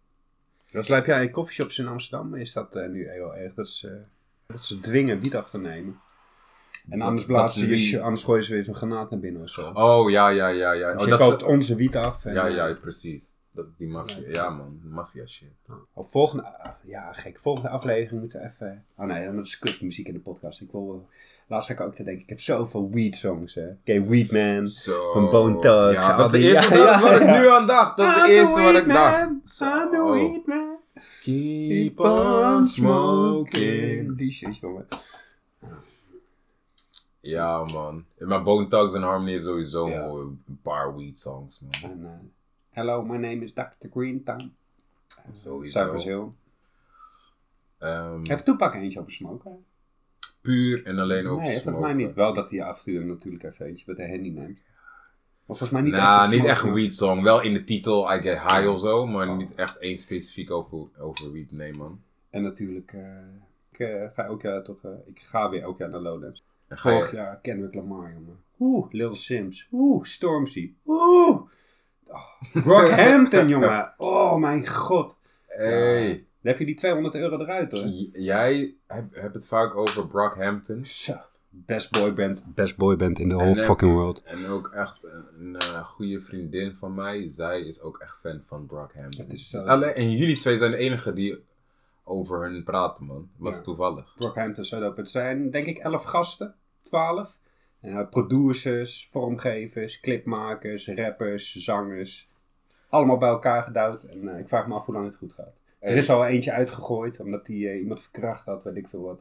Dus 0.71 0.87
heb 0.87 1.05
jij 1.05 1.29
coffeeshops 1.29 1.79
in 1.79 1.87
Amsterdam, 1.87 2.35
is 2.35 2.53
dat 2.53 2.75
eh, 2.75 2.89
nu 2.89 3.09
heel 3.09 3.35
erg. 3.35 3.53
Dat, 3.53 3.67
ze 3.67 4.01
dat 4.47 4.65
ze 4.65 4.79
dwingen 4.79 5.19
wiet 5.19 5.35
af 5.35 5.49
te 5.49 5.57
nemen. 5.57 5.99
En 6.89 6.99
Dat- 6.99 7.07
anders, 7.07 7.27
dat 7.27 7.35
blazen 7.35 7.59
ze 7.59 7.77
ze 7.77 7.89
je, 7.89 8.01
anders 8.01 8.23
gooien 8.23 8.43
ze 8.43 8.53
weer 8.53 8.63
zo'n 8.63 8.75
granaat 8.75 9.09
naar 9.11 9.19
binnen 9.19 9.41
of 9.41 9.49
zo. 9.49 9.71
Oh, 9.73 10.09
ja, 10.09 10.29
ja, 10.29 10.47
ja, 10.47 10.71
ja. 10.71 10.91
dus 10.91 11.01
Oh, 11.01 11.03
je 11.03 11.09
dat 11.09 11.19
koopt 11.19 11.41
is... 11.41 11.47
onze 11.47 11.75
wiet 11.75 11.95
af. 11.95 12.25
En, 12.25 12.33
Ja, 12.33 12.47
eh, 12.47 12.55
ja, 12.55 12.73
precies. 12.73 13.33
Dat 13.55 13.65
is 13.71 13.77
die 13.77 13.87
maffia. 13.87 14.27
Ja, 14.27 14.49
man. 14.49 14.79
Maffia 14.83 15.25
shit. 15.25 15.47
oh, 15.93 16.05
volgende, 16.09 16.43
ah, 16.43 16.71
ja, 16.83 17.13
gek. 17.13 17.39
Volgende 17.39 17.69
aflevering 17.69 18.19
moeten 18.21 18.39
we 18.39 18.45
even... 18.45 18.85
Oh 18.97 19.05
nee, 19.05 19.31
dat 19.31 19.45
is 19.45 19.59
kutmuziek 19.59 20.07
in 20.07 20.13
de 20.13 20.19
podcast. 20.19 20.61
Ik 20.61 20.71
wil... 20.71 21.07
eh, 21.09 21.15
laatst 21.47 21.69
ik 21.69 21.79
ook 21.81 21.95
te 21.95 22.03
denken, 22.03 22.23
ik 22.23 22.29
heb 22.29 22.39
zoveel 22.39 22.89
weed 22.89 23.15
songs, 23.15 23.55
hè. 23.55 23.69
Oké, 23.69 24.03
Weedman. 24.03 24.67
Zo. 24.67 25.11
Van 25.13 25.29
Bone 25.29 25.59
Thugs, 25.59 25.95
Ja, 25.95 26.15
dat 26.15 26.25
is 26.33 26.39
de 26.41 26.47
eerste 26.47 26.75
ja, 26.77 27.01
wat, 27.01 27.15
ik 27.19 27.21
ja. 27.27 27.39
nu 27.39 27.49
aan 27.49 27.67
dacht. 27.67 27.97
Dat 27.97 28.07
is 28.15 28.21
de 28.25 28.31
eerste 28.33 28.61
wat 28.61 28.75
ik 28.75 28.87
dacht. 28.87 29.19
man. 29.25 29.41
Zo. 29.45 29.65
I'm 29.65 29.89
the 29.91 30.11
weed 30.11 30.45
man. 30.45 30.77
Keep 31.21 31.99
on 31.99 32.65
smoking. 32.65 34.17
Die 34.17 34.31
shit, 34.31 34.57
jongen. 34.57 34.87
Ja, 37.19 37.63
man. 37.63 38.05
Maar 38.17 38.43
Bone 38.43 38.67
Thugs 38.67 38.93
en 38.93 39.01
Harmony 39.01 39.31
heeft 39.31 39.43
sowieso 39.43 39.89
Ja. 39.89 40.03
een 40.05 40.59
paar 40.61 40.95
weed 40.95 41.17
songs, 41.19 41.59
man. 41.81 42.05
Eh, 42.05 42.09
hello, 42.75 43.01
my 43.03 43.17
name 43.17 43.41
is 43.43 43.53
Dr. 43.53 43.87
Greentown. 43.91 44.53
Sowieso. 45.35 45.79
Cypress 45.79 46.03
Hill. 46.05 46.25
Ehm, 47.79 48.19
Heeft 48.27 48.45
Toepak 48.45 48.73
eentje 48.73 48.99
over 48.99 49.11
smoken? 49.11 49.65
puur 50.41 50.85
en 50.85 50.99
alleen 50.99 51.27
over 51.27 51.43
Nee, 51.43 51.61
volgens 51.61 51.83
mij 51.85 51.93
niet. 51.93 52.13
Wel 52.15 52.33
dat 52.33 52.51
hij 52.51 52.63
af 52.63 52.77
en 52.77 52.93
toe 52.93 53.03
natuurlijk 53.03 53.43
even 53.43 53.65
eentje 53.65 53.83
met 53.87 53.97
de 53.97 54.07
handy 54.09 54.29
neemt. 54.29 54.57
Maar 55.45 55.57
volgens 55.57 55.69
mij 55.69 55.81
niet 55.81 55.91
nou, 55.91 56.21
echt 56.23 56.31
een 56.31 56.37
niet 56.37 56.47
echt 56.47 56.63
een 56.63 56.73
weed 56.73 56.95
song. 56.95 57.21
Wel 57.23 57.41
in 57.41 57.53
de 57.53 57.63
titel 57.63 58.13
I 58.13 58.19
Get 58.19 58.39
High 58.41 58.67
of 58.67 58.79
zo, 58.79 59.05
maar 59.05 59.35
niet 59.35 59.55
echt 59.55 59.77
één 59.77 59.97
specifiek 59.97 60.51
over, 60.51 60.87
over 60.97 61.31
weed. 61.31 61.51
Nee, 61.51 61.73
man. 61.77 62.01
En 62.29 62.41
natuurlijk, 62.43 62.93
eh, 62.93 63.01
ik 63.71 63.79
eh, 63.79 64.03
ga 64.13 64.23
elk 64.25 64.41
jaar 64.41 64.63
toch, 64.63 64.83
eh, 64.83 64.91
ik 65.05 65.19
ga 65.19 65.49
weer 65.49 65.61
elk 65.61 65.77
jaar 65.77 65.89
naar 65.89 65.99
Lowlands. 65.99 66.43
Je- 66.69 66.77
Vorig 66.77 67.11
jaar 67.11 67.39
Kendrick 67.41 67.73
Lamar, 67.73 68.13
jongen. 68.13 68.43
Oeh, 68.59 68.91
Lil 68.91 69.15
Sims. 69.15 69.67
Oeh, 69.71 70.03
Stormzy. 70.03 70.73
Oeh. 70.85 71.44
Oh, 72.07 72.63
Brockhampton, 72.63 73.47
jongen. 73.53 73.93
Oh, 73.97 74.35
mijn 74.35 74.67
god. 74.67 75.17
Hey, 75.47 76.07
Dan 76.13 76.51
heb 76.51 76.59
je 76.59 76.65
die 76.65 76.75
200 76.75 77.15
euro 77.15 77.39
eruit, 77.39 77.71
hoor. 77.71 77.85
j- 77.87 78.09
jij 78.11 78.75
hebt 79.11 79.33
het 79.33 79.47
vaak 79.47 79.75
over 79.75 80.07
Brockhampton. 80.07 80.85
Zo. 80.85 81.13
Best 81.49 81.91
boyband. 81.99 82.41
Best 82.55 82.77
boyband 82.77 83.19
in 83.19 83.29
the 83.29 83.35
whole 83.35 83.55
fucking 83.55 83.93
world. 83.93 84.23
En 84.23 84.47
ook 84.47 84.67
echt 84.73 85.03
een, 85.03 85.25
een 85.39 85.55
eh, 85.55 85.83
goede 85.83 86.21
vriendin 86.21 86.75
van 86.75 86.93
mij. 86.93 87.29
Zij 87.29 87.59
is 87.61 87.81
ook 87.81 87.97
echt 87.97 88.17
fan 88.21 88.41
van 88.47 88.65
Brockhampton. 88.65 89.29
Is 89.31 89.49
zo- 89.49 89.57
Dus 89.57 89.67
alleen, 89.67 89.93
en 89.93 90.11
jullie 90.11 90.37
twee 90.39 90.57
zijn 90.57 90.71
de 90.71 90.77
enigen 90.77 91.15
die 91.15 91.43
over 92.03 92.41
hun 92.41 92.63
praten, 92.63 93.05
man. 93.05 93.29
Was 93.37 93.55
Ja. 93.55 93.61
toevallig. 93.61 94.13
Brockhampton 94.15 94.63
zo 94.65 94.79
dope. 94.79 95.01
Het 95.01 95.09
zijn 95.09 95.51
denk 95.51 95.65
ik 95.65 95.77
11 95.77 96.03
gasten, 96.03 96.55
12. 96.83 97.37
Eh, 97.85 98.09
producers, 98.09 99.07
vormgevers, 99.11 99.99
clipmakers, 99.99 100.87
rappers, 100.87 101.53
zangers. 101.55 102.27
Allemaal 102.89 103.17
bij 103.17 103.29
elkaar 103.29 103.63
gedouwd. 103.63 104.03
En 104.03 104.27
eh, 104.27 104.39
ik 104.39 104.47
vraag 104.47 104.67
me 104.67 104.73
af 104.73 104.85
hoe 104.85 104.95
lang 104.95 105.05
het 105.05 105.15
goed 105.15 105.33
gaat. 105.33 105.53
Er 105.79 105.97
is 105.97 106.09
al 106.09 106.25
eentje 106.25 106.51
uitgegooid, 106.51 107.19
omdat 107.19 107.45
die 107.45 107.69
eh, 107.69 107.79
iemand 107.79 108.01
verkracht 108.01 108.45
had, 108.45 108.63
weet 108.63 108.75
ik 108.75 108.87
veel 108.87 109.01
wat. 109.01 109.19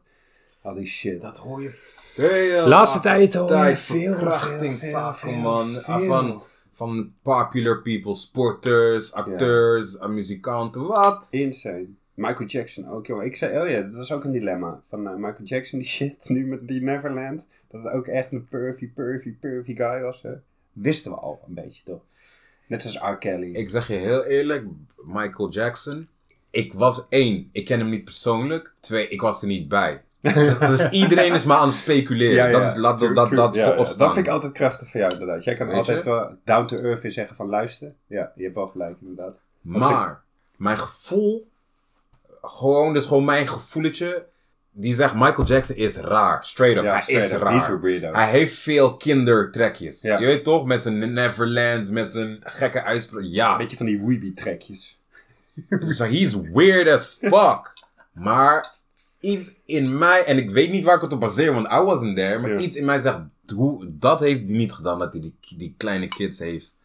Al 0.63 0.75
die 0.75 0.87
shit. 0.87 1.21
Dat 1.21 1.39
hoor 1.39 1.63
je 1.63 1.71
veel. 1.73 2.67
Laatste 2.69 3.01
tijd 3.01 3.35
hoor 3.35 3.43
je 3.49 3.55
tijd 3.55 3.79
veel, 3.79 4.13
verkrachtingszaken, 4.13 5.39
man. 5.39 5.71
veel, 5.71 5.95
Ah. 5.95 6.07
Van, 6.07 6.43
van 6.73 7.13
popular 7.23 7.83
people, 7.83 8.15
sporters, 8.15 9.13
acteurs, 9.13 9.99
eh, 9.99 10.09
muzikanten, 10.09 10.87
wat? 10.87 11.29
Insane. 11.31 11.87
Michael 12.15 12.49
Jackson 12.49 12.89
ook, 12.89 13.07
joh. 13.07 13.25
Ik 13.25 13.37
zei, 13.37 13.61
oh 13.61 13.69
ja, 13.69 13.81
dat 13.81 14.03
is 14.03 14.13
ook 14.13 14.25
een 14.25 14.33
dilemma. 14.33 14.83
Van 14.89 15.07
eh, 15.09 15.15
Michael 15.15 15.45
Jackson, 15.45 15.79
die 15.79 15.89
shit, 15.97 16.29
nu 16.29 16.47
met 16.47 16.69
die 16.69 16.83
Neverland. 16.83 17.47
Dat 17.75 17.83
het 17.85 17.93
ook 17.93 18.07
echt 18.07 18.33
een 18.33 18.49
pervy, 18.49 18.89
pervy, 18.89 19.35
pervy 19.41 19.77
guy 19.77 20.01
was. 20.01 20.23
Hè. 20.23 20.33
Wisten 20.73 21.11
we 21.11 21.17
al 21.17 21.41
een 21.47 21.55
beetje, 21.55 21.83
toch? 21.85 22.01
Net 22.67 22.85
als 22.85 22.99
R. 22.99 23.17
Kelly. 23.19 23.55
Ik 23.55 23.71
zeg 23.71 23.87
je 23.87 23.95
heel 23.95 24.25
eerlijk, 24.25 24.67
Michael 24.97 25.51
Jackson. 25.51 26.09
Ik 26.51 26.73
was 26.73 27.07
één, 27.09 27.49
ik 27.53 27.65
ken 27.65 27.79
hem 27.79 27.89
niet 27.89 28.05
persoonlijk. 28.05 28.75
Twee, 28.81 29.09
ik 29.09 29.21
was 29.21 29.43
er 29.43 29.49
niet 29.49 29.69
bij. 29.69 30.03
dus 30.61 30.91
iedereen 30.91 31.35
is 31.35 31.45
maar 31.45 31.57
aan 31.57 31.67
het 31.69 31.77
speculeren. 31.77 32.53
dat 32.53 32.65
is, 32.65 32.77
laat 32.77 32.99
True, 32.99 33.15
dat, 33.15 33.27
true. 33.27 33.39
dat 33.39 33.55
Ja, 33.55 33.65
voorop 33.65 33.87
ja. 33.87 33.93
staan. 33.93 34.07
Dat 34.07 34.15
vind 34.15 34.27
ik 34.27 34.33
altijd 34.33 34.53
krachtig 34.53 34.91
van 34.91 35.01
jou, 35.01 35.13
inderdaad. 35.13 35.45
Jij 35.45 35.55
kan 35.55 35.67
Weet 35.67 35.77
altijd 35.77 35.99
je? 35.99 36.05
wel 36.11 36.37
down 36.45 36.67
to 36.67 36.77
earth 36.77 37.05
in 37.05 37.11
zeggen 37.11 37.37
van 37.37 37.49
luister. 37.49 37.95
Ja, 38.07 38.33
je 38.37 38.43
hebt 38.43 38.55
wel 38.55 38.67
gelijk, 38.67 38.97
inderdaad. 39.01 39.37
Maar, 39.61 40.23
mijn 40.57 40.79
gevoel, 40.79 41.49
gewoon, 42.43 42.95
dus 42.95 43.07
gewoon 43.07 43.25
mijn 43.25 43.49
gevoeletje, 43.49 44.27
die 44.77 44.95
zegt 44.95 45.15
Michael 45.15 45.47
Jackson 45.47 45.77
is 45.77 45.97
raar. 45.97 46.47
Straight 46.47 46.79
up, 46.79 46.85
Ja, 46.85 46.93
hij 46.93 47.03
straight 47.03 47.27
is 47.29 47.33
up. 47.33 47.43
raar. 48.03 48.15
Hij 48.15 48.31
heeft 48.31 48.59
veel 48.59 48.97
kindertrekjes. 48.97 50.01
Ja. 50.03 50.19
Je 50.19 50.27
weet 50.27 50.45
toch, 50.45 50.65
met 50.65 50.83
zijn 50.83 51.13
Neverland, 51.13 51.91
met 51.91 52.13
zijn 52.13 52.39
gekke 52.45 52.83
uitspraak. 52.83 53.23
Ja, 53.25 53.53
Een 53.53 53.59
beetje 53.59 53.77
van 53.77 53.87
die 53.87 54.01
weeby-trekjes. 54.03 54.99
so 55.81 56.05
he's 56.15 56.35
weird 56.53 56.89
as 56.89 57.07
fuck. 57.07 57.73
Maar 58.13 58.73
iets 59.21 59.53
in 59.65 59.99
mij, 59.99 60.25
en 60.25 60.39
ik 60.39 60.51
weet 60.51 60.71
niet 60.71 60.85
waar 60.85 60.97
ik 60.97 61.03
het 61.03 61.13
op 61.13 61.21
baseer, 61.21 61.53
want 61.55 61.67
I 61.73 61.79
wasn't 61.79 62.17
there, 62.17 62.39
maar 62.39 62.51
Ja. 62.53 62.59
iets 62.59 62.77
in 62.77 62.85
mij 62.85 62.99
zegt, 62.99 63.19
hoe, 63.55 63.87
dat 63.91 64.21
heeft 64.21 64.41
hij 64.49 64.57
niet 64.57 64.73
gedaan, 64.73 64.99
dat 64.99 65.13
hij 65.13 65.21
die, 65.21 65.35
die 65.57 65.75
kleine 65.77 66.09
kids 66.09 66.39
heeft 66.39 66.77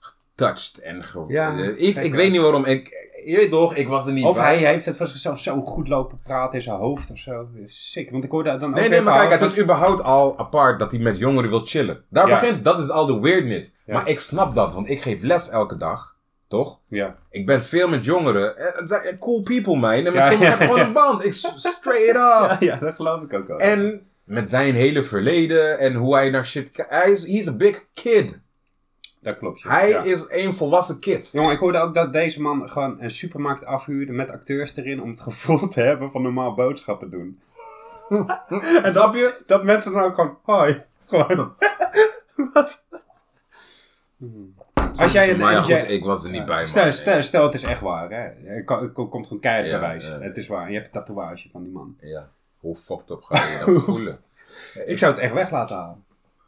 getouched. 0.00 0.78
En 0.78 1.04
ge, 1.04 1.24
Ja, 1.28 1.58
eh, 1.58 1.88
ik 1.88 2.02
ja. 2.04 2.10
weet 2.10 2.30
niet 2.30 2.40
waarom, 2.40 2.64
ik, 2.64 3.10
je 3.24 3.36
weet 3.36 3.50
toch, 3.50 3.74
ik 3.76 3.88
was 3.88 4.06
er 4.06 4.12
niet 4.12 4.24
Of 4.24 4.36
bij. 4.36 4.58
hij 4.58 4.72
heeft 4.72 4.84
het 4.86 4.96
van 4.96 5.06
zichzelf 5.06 5.40
zo 5.40 5.60
goed 5.60 5.88
lopen 5.88 6.18
praten 6.22 6.54
in 6.54 6.60
zijn 6.60 6.76
hoofd 6.76 7.10
of 7.10 7.18
zo. 7.18 7.46
Sick. 7.64 8.10
Want 8.10 8.24
ik 8.24 8.30
hoorde 8.30 8.56
dan 8.58 8.68
ook 8.70 8.74
Nee, 8.74 8.88
nee, 8.88 9.00
maar 9.00 9.18
kijk, 9.28 9.40
het 9.40 9.50
is 9.52 9.58
überhaupt 9.62 10.02
al 10.02 10.38
apart 10.38 10.78
dat 10.78 10.90
hij 10.90 11.00
met 11.00 11.18
jongeren 11.18 11.50
wil 11.50 11.62
chillen. 11.64 12.04
Daar 12.10 12.28
Ja. 12.28 12.40
begint, 12.40 12.64
dat 12.64 12.78
is 12.80 12.88
al 12.90 13.06
de 13.06 13.20
weirdness. 13.20 13.76
Ja. 13.86 13.94
Maar 13.94 14.08
ik 14.08 14.20
snap 14.20 14.54
dat, 14.54 14.74
want 14.74 14.88
ik 14.88 15.02
geef 15.02 15.22
les 15.22 15.48
elke 15.48 15.76
dag, 15.76 16.16
toch? 16.48 16.78
Ja. 16.88 17.16
Ik 17.30 17.46
ben 17.46 17.62
veel 17.64 17.88
met 17.88 18.04
jongeren. 18.04 18.56
Eh, 18.56 18.78
Het 18.78 18.88
zijn 18.88 19.18
cool 19.18 19.42
people, 19.42 19.76
man. 19.76 19.92
En 19.92 20.02
met 20.02 20.12
Ja, 20.14 20.28
sommigen 20.30 20.44
ja, 20.44 20.50
heb 20.50 20.60
ik 20.60 20.64
gewoon 20.66 20.80
ja. 20.80 20.86
een 20.86 20.92
band. 20.92 21.24
Ik 21.24 21.32
straight 21.32 22.08
up. 22.08 22.16
Ja, 22.16 22.56
ja, 22.72 22.76
dat 22.76 22.94
geloof 22.94 23.22
ik 23.22 23.32
ook 23.32 23.46
wel. 23.46 23.58
En 23.58 24.06
met 24.24 24.50
zijn 24.50 24.74
hele 24.74 25.02
verleden 25.02 25.78
en 25.78 25.94
hoe 25.94 26.14
hij 26.14 26.30
naar 26.30 26.46
shit 26.46 26.70
kijkt. 26.70 26.90
Hij 26.90 27.10
is 27.10 27.26
he's 27.26 27.48
a 27.48 27.52
big 27.56 27.84
kid. 27.94 28.40
Dat 29.22 29.38
klopt. 29.38 29.62
Hij 29.62 29.88
Ja. 29.88 30.02
is 30.02 30.24
een 30.28 30.54
volwassen 30.54 31.00
kid. 31.00 31.30
Jongen, 31.32 31.52
ik 31.52 31.58
hoorde 31.58 31.78
ook 31.78 31.94
dat 31.94 32.12
deze 32.12 32.40
man 32.40 32.68
gewoon 32.68 32.96
een 33.00 33.10
supermarkt 33.10 33.64
afhuurde 33.64 34.12
met 34.12 34.30
acteurs 34.30 34.76
erin 34.76 35.02
om 35.02 35.10
het 35.10 35.20
gevoel 35.20 35.68
te 35.68 35.80
hebben 35.80 36.10
van 36.10 36.22
normaal 36.22 36.54
boodschappen 36.54 37.10
doen. 37.10 37.40
en 38.82 38.90
Snap 38.92 39.14
je? 39.14 39.42
Dat 39.46 39.64
mensen 39.64 39.92
dan 39.92 40.02
ook 40.02 40.14
gewoon, 40.14 40.38
hoi. 40.42 40.82
Gewoon. 41.06 41.54
Wat? 42.52 42.82
Hmm. 44.16 44.54
Als 44.96 45.12
jij 45.12 45.30
een 45.30 45.38
maar 45.38 45.52
ja, 45.52 45.62
goed, 45.62 45.90
ik 45.90 46.04
was 46.04 46.24
er 46.24 46.30
niet 46.30 46.46
bij, 46.46 46.64
Stel, 46.66 46.90
stel, 46.90 47.22
stel, 47.22 47.44
het 47.44 47.54
is 47.54 47.62
echt 47.62 47.80
waar, 47.80 48.10
hè. 48.10 48.16
Er 48.16 48.64
er 48.66 48.90
komt 48.92 49.26
gewoon 49.26 49.40
keihard 49.40 49.66
Ja, 49.66 49.72
bewijs. 49.80 50.04
Het 50.08 50.36
is 50.36 50.48
waar. 50.48 50.62
En 50.66 50.68
je 50.72 50.74
hebt 50.78 50.86
een 50.86 50.92
tatoeage 50.92 51.48
van 51.52 51.62
die 51.62 51.72
man. 51.72 51.96
Ja. 52.00 52.28
Hoe 52.58 52.76
fucked 52.76 53.10
up 53.10 53.22
ga 53.22 53.44
je 53.46 53.62
dan 53.64 53.80
voelen? 53.80 54.20
Ik 54.86 54.98
zou 54.98 55.12
het 55.12 55.20
echt 55.22 55.32
weg 55.32 55.50
laten 55.50 55.76
halen. 55.76 56.04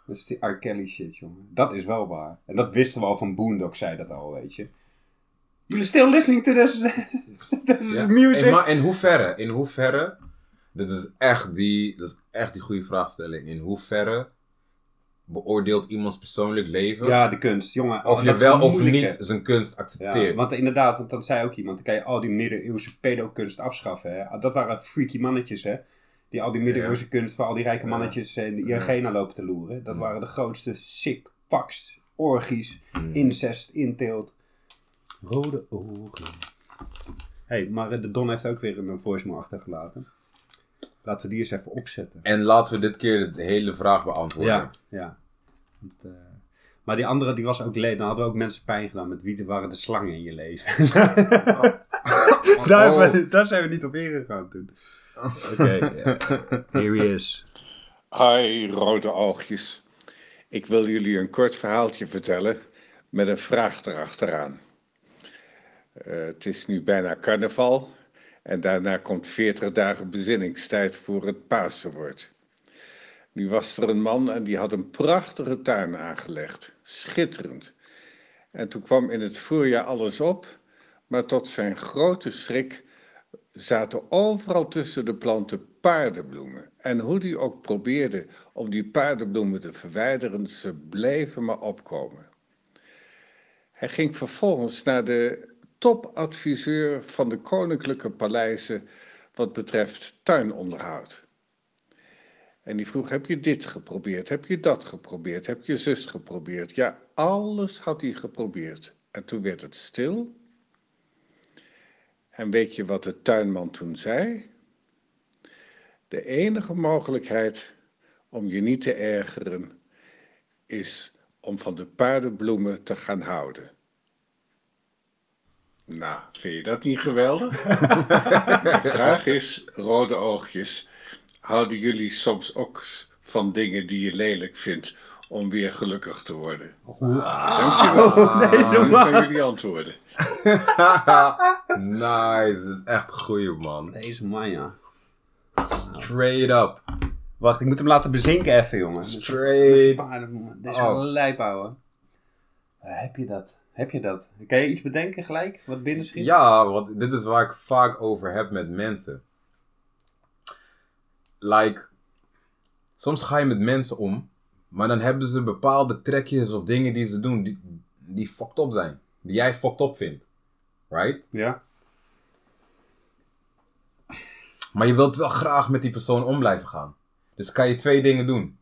Dat 0.07 0.17
is 0.17 0.25
die 0.27 0.47
R. 0.47 0.59
Kelly 0.59 0.87
shit, 0.87 1.17
jongen. 1.17 1.49
Dat 1.51 1.73
is 1.73 1.85
wel 1.85 2.07
waar. 2.09 2.39
En 2.47 2.57
dat 2.57 2.73
wisten 2.73 3.01
we 3.01 3.07
al 3.07 3.17
van 3.17 3.35
Boondock, 3.35 3.77
zei 3.77 3.97
dat 3.97 4.11
al, 4.11 4.33
weet 4.33 4.55
je. 4.55 4.67
You're 5.67 5.85
still 5.87 6.11
listening 6.11 6.43
to 6.43 6.53
this, 6.53 6.81
this 7.65 7.93
Ja. 7.93 8.07
music. 8.07 8.51
Maar 8.51 8.69
in 8.69 8.79
hoeverre? 8.79 9.35
In 9.37 9.49
hoeverre? 9.49 10.17
Dit 10.73 10.91
is 10.91 11.11
echt 11.19 11.55
die, 11.55 11.97
dat 11.97 12.09
is 12.09 12.17
echt 12.31 12.53
die 12.53 12.63
goede 12.63 12.85
vraagstelling. 12.85 13.49
In 13.49 13.59
hoeverre 13.59 14.29
beoordeelt 15.25 15.91
iemands 15.91 16.19
persoonlijk 16.19 16.69
leven? 16.69 17.07
Ja, 17.07 17.29
de 17.29 17.39
kunst, 17.39 17.75
jongen. 17.75 18.05
Of 18.05 18.23
je 18.23 18.37
wel 18.37 18.61
of 18.61 18.81
niet 18.81 19.17
zijn 19.19 19.43
kunst 19.43 19.75
Ja, 19.77 19.81
accepteert. 19.83 20.35
want 20.35 20.53
inderdaad, 20.53 20.97
want 20.99 21.11
dat 21.11 21.27
zei 21.27 21.45
ook 21.45 21.55
iemand, 21.55 21.77
dan 21.77 21.85
kan 21.85 21.95
je 21.95 22.05
al 22.05 22.21
die 22.21 22.31
middeleeuwse 22.31 22.99
pedokunst 22.99 23.61
afschaffen. 23.61 24.15
Hè? 24.15 24.39
Dat 24.39 24.55
waren 24.55 24.81
freaky 24.83 25.19
mannetjes, 25.19 25.63
hè. 25.63 25.77
Die 26.35 26.43
al 26.43 26.53
die 26.53 26.62
middeleeuwse 26.62 27.09
kunst 27.09 27.35
voor 27.35 27.45
al 27.45 27.55
die 27.55 27.64
rijke 27.64 27.87
mannetjes 27.87 28.37
in 28.37 28.57
de 28.57 29.00
naar 29.03 29.12
lopen 29.12 29.35
te 29.35 29.45
loeren. 29.45 29.83
Dat 29.85 29.97
waren 29.97 30.21
de 30.21 30.26
grootste 30.26 30.75
sick 30.75 31.31
fucks, 31.49 31.99
orgies, 32.17 32.81
Hmm. 32.93 33.12
incest, 33.12 33.71
inteelt. 33.71 34.33
Rode 35.23 35.64
ogen. 35.71 36.25
hey, 37.45 37.69
maar 37.69 37.93
eh, 37.93 38.00
de 38.00 38.11
Don 38.11 38.31
heeft 38.31 38.47
ook 38.47 38.61
weer 38.61 38.79
een 38.79 39.00
voicemail 39.00 39.38
achtergelaten. 39.38 40.07
Laten 41.03 41.23
we 41.23 41.29
die 41.29 41.38
eens 41.38 41.50
even 41.50 41.71
opzetten. 41.73 42.21
En 42.23 42.43
laten 42.43 42.75
we 42.75 42.81
dit 42.81 42.97
keer 42.97 43.33
de 43.33 43.43
hele 43.43 43.75
vraag 43.75 44.05
beantwoorden. 44.05 44.53
Ja, 44.55 44.71
ja. 44.88 45.19
Want, 45.79 45.95
eh, 46.05 46.11
maar 46.85 46.97
die 46.97 47.07
andere, 47.07 47.33
die 47.35 47.45
was 47.45 47.62
ook 47.62 47.76
leed. 47.76 47.99
Dan 47.99 48.07
hadden 48.07 48.25
we 48.25 48.31
ook 48.31 48.37
mensen 48.37 48.64
pijn 48.64 48.88
gedaan. 48.88 49.09
Met 49.09 49.23
wie 49.23 49.45
waren 49.45 49.69
de 49.69 49.75
slangen 49.75 50.12
in 50.14 50.23
je 50.23 50.33
leven? 50.33 50.87
daar, 52.67 52.93
Oh. 52.93 52.99
hebben 52.99 53.23
we- 53.23 53.29
daar 53.29 53.47
zijn 53.47 53.62
we 53.62 53.75
niet 53.75 53.85
op 53.85 53.95
ingegaan 53.95 54.49
toen. 54.50 54.71
Oké, 55.16 55.78
eh, 55.78 56.14
here 56.71 56.99
he 56.99 57.14
is. 57.14 57.44
Hi, 58.11 58.66
rode 58.71 59.12
oogjes. 59.12 59.83
Ik 60.49 60.66
wil 60.66 60.88
jullie 60.88 61.18
een 61.18 61.30
kort 61.30 61.56
verhaaltje 61.56 62.06
vertellen 62.06 62.59
met 63.09 63.28
een 63.28 63.38
vraag 63.38 63.85
erachteraan. 63.85 64.61
Eh, 65.92 66.25
het 66.25 66.47
is 66.47 66.66
nu 66.66 66.83
bijna 66.83 67.16
carnaval 67.21 67.94
en 68.42 68.61
daarna 68.61 68.97
komt 68.97 69.26
40 69.26 69.73
dagen 69.73 70.11
bezinningstijd 70.11 70.97
voor 70.97 71.26
het 71.26 71.47
Pasen 71.47 71.92
wordt. 71.92 72.33
Nu 73.33 73.49
was 73.49 73.76
er 73.76 73.88
een 73.88 74.02
man 74.02 74.33
en 74.33 74.44
die 74.44 74.56
had 74.56 74.73
een 74.73 74.90
prachtige 74.90 75.62
tuin 75.62 75.97
aangelegd. 75.97 76.75
Schitterend. 76.83 77.75
En 78.50 78.68
toen 78.68 78.83
kwam 78.83 79.11
in 79.11 79.21
het 79.21 79.38
voorjaar 79.38 79.85
alles 79.85 80.21
op, 80.21 80.59
maar 81.06 81.25
tot 81.25 81.49
zijn 81.49 81.76
grote 81.76 82.30
schrik 82.30 82.84
zaten 83.55 84.11
overal 84.11 84.69
tussen 84.69 85.05
de 85.05 85.15
planten 85.15 85.81
paardenbloemen. 85.81 86.71
En 86.77 86.99
hoe 86.99 87.19
die 87.19 87.39
ook 87.39 87.63
probeerde 87.63 88.27
om 88.53 88.71
die 88.71 88.91
paardenbloemen 88.91 89.61
te 89.61 89.73
verwijderen, 89.73 90.47
ze 90.47 90.75
bleven 90.75 91.45
maar 91.45 91.61
opkomen. 91.61 92.29
Hij 93.73 93.89
ging 93.89 94.17
vervolgens 94.17 94.83
naar 94.83 95.05
de 95.05 95.53
topadviseur 95.79 97.03
van 97.03 97.29
de 97.29 97.39
koninklijke 97.39 98.11
paleizen 98.11 98.89
wat 99.35 99.53
betreft 99.53 100.21
tuinonderhoud. 100.23 101.27
En 102.63 102.77
die 102.77 102.87
vroeg, 102.87 103.09
heb 103.09 103.27
je 103.27 103.41
dit 103.41 103.65
geprobeerd? 103.65 104.29
Heb 104.29 104.45
je 104.45 104.61
dat 104.61 104.85
geprobeerd? 104.85 105.47
Heb 105.47 105.65
je 105.65 105.77
zus 105.77 106.07
geprobeerd? 106.07 106.75
Ja, 106.75 106.99
alles 107.15 107.79
had 107.79 108.01
hij 108.01 108.13
geprobeerd. 108.13 108.95
En 109.11 109.25
toen 109.25 109.43
werd 109.43 109.61
het 109.61 109.75
stil. 109.75 110.35
En 112.37 112.50
weet 112.50 112.76
je 112.76 112.85
wat 112.85 113.03
de 113.03 113.23
tuinman 113.23 113.71
toen 113.71 113.97
zei? 113.97 114.50
De 116.09 116.25
enige 116.25 116.75
mogelijkheid 116.75 117.75
om 118.29 118.47
je 118.47 118.61
niet 118.61 118.83
te 118.83 118.93
ergeren 118.93 119.79
is 120.67 121.12
om 121.41 121.59
van 121.59 121.75
de 121.75 121.87
paardenbloemen 121.87 122.83
te 122.83 122.97
gaan 122.97 123.21
houden. 123.21 123.71
Nou, 125.85 126.21
vind 126.33 126.55
je 126.55 126.62
dat 126.62 126.83
niet 126.85 126.99
geweldig? 126.99 127.64
Mijn 128.62 128.81
vraag 128.81 129.26
is, 129.26 129.64
rode 129.75 130.14
oogjes, 130.14 130.88
houden 131.41 131.79
jullie 131.79 132.11
soms 132.11 132.55
ook 132.55 132.85
van 133.21 133.53
dingen 133.53 133.87
die 133.87 134.00
je 134.00 134.14
lelijk 134.14 134.57
vindt 134.57 134.97
om 135.29 135.50
weer 135.50 135.73
gelukkig 135.73 136.23
te 136.23 136.33
worden? 136.33 136.75
Dankjewel. 136.99 138.85
Nu 138.85 138.91
kan 138.91 139.11
jullie 139.11 139.43
antwoorden. 139.43 139.95
nice, 141.79 142.63
dat 142.67 142.77
is 142.77 142.83
echt 142.85 143.13
een 143.13 143.19
goeie 143.19 143.53
man. 143.53 143.91
Deze 143.91 144.27
man, 144.27 144.51
ja. 144.51 144.75
Straight 145.55 146.51
up. 146.51 146.83
Wacht, 147.37 147.61
ik 147.61 147.67
moet 147.67 147.79
hem 147.79 147.87
laten 147.87 148.11
bezinken 148.11 148.59
even, 148.59 148.79
jongen. 148.79 149.05
Straight. 149.05 149.97
Dit 150.63 150.77
Oh. 150.77 150.87
wel 150.87 151.01
een 151.01 151.07
lijp. 151.07 151.39
Eh, 151.39 151.71
heb 152.81 153.17
je 153.17 153.27
dat? 153.27 153.55
Heb 153.73 153.91
je 153.91 154.01
dat? 154.01 154.27
Kan 154.47 154.59
je 154.59 154.69
iets 154.69 154.83
bedenken 154.83 155.25
gelijk? 155.25 155.63
Wat 155.67 155.83
binnen 155.83 156.05
schiet? 156.05 156.25
Ja, 156.25 156.67
want 156.67 157.01
dit 157.01 157.13
is 157.13 157.25
waar 157.25 157.45
ik 157.45 157.53
vaak 157.53 158.03
over 158.03 158.33
heb 158.33 158.51
met 158.51 158.71
mensen. 158.71 159.23
Like, 161.39 161.87
soms 162.97 163.23
ga 163.23 163.39
je 163.39 163.45
met 163.45 163.59
mensen 163.59 163.99
om, 163.99 164.29
maar 164.69 164.89
dan 164.89 165.01
hebben 165.01 165.27
ze 165.29 165.43
bepaalde 165.43 166.03
trekjes 166.03 166.53
of 166.53 166.65
dingen 166.65 166.93
die 166.93 167.07
ze 167.07 167.21
doen 167.21 167.43
die, 167.43 167.59
die 167.99 168.29
fucked 168.29 168.59
up 168.59 168.73
zijn. 168.73 169.01
Die 169.21 169.35
jij 169.35 169.55
fucked 169.55 169.81
up 169.81 169.97
vindt. 169.97 170.24
Right? 170.95 171.21
Ja? 171.31 171.63
Maar 174.73 174.87
je 174.87 174.95
wilt 174.95 175.17
wel 175.17 175.29
graag 175.29 175.69
met 175.69 175.83
die 175.83 175.91
persoon 175.91 176.25
om 176.25 176.39
blijven 176.39 176.69
gaan. 176.69 176.95
Dus 177.37 177.53
kan 177.53 177.69
je 177.69 177.75
twee 177.75 178.03
dingen 178.03 178.27
doen. 178.27 178.59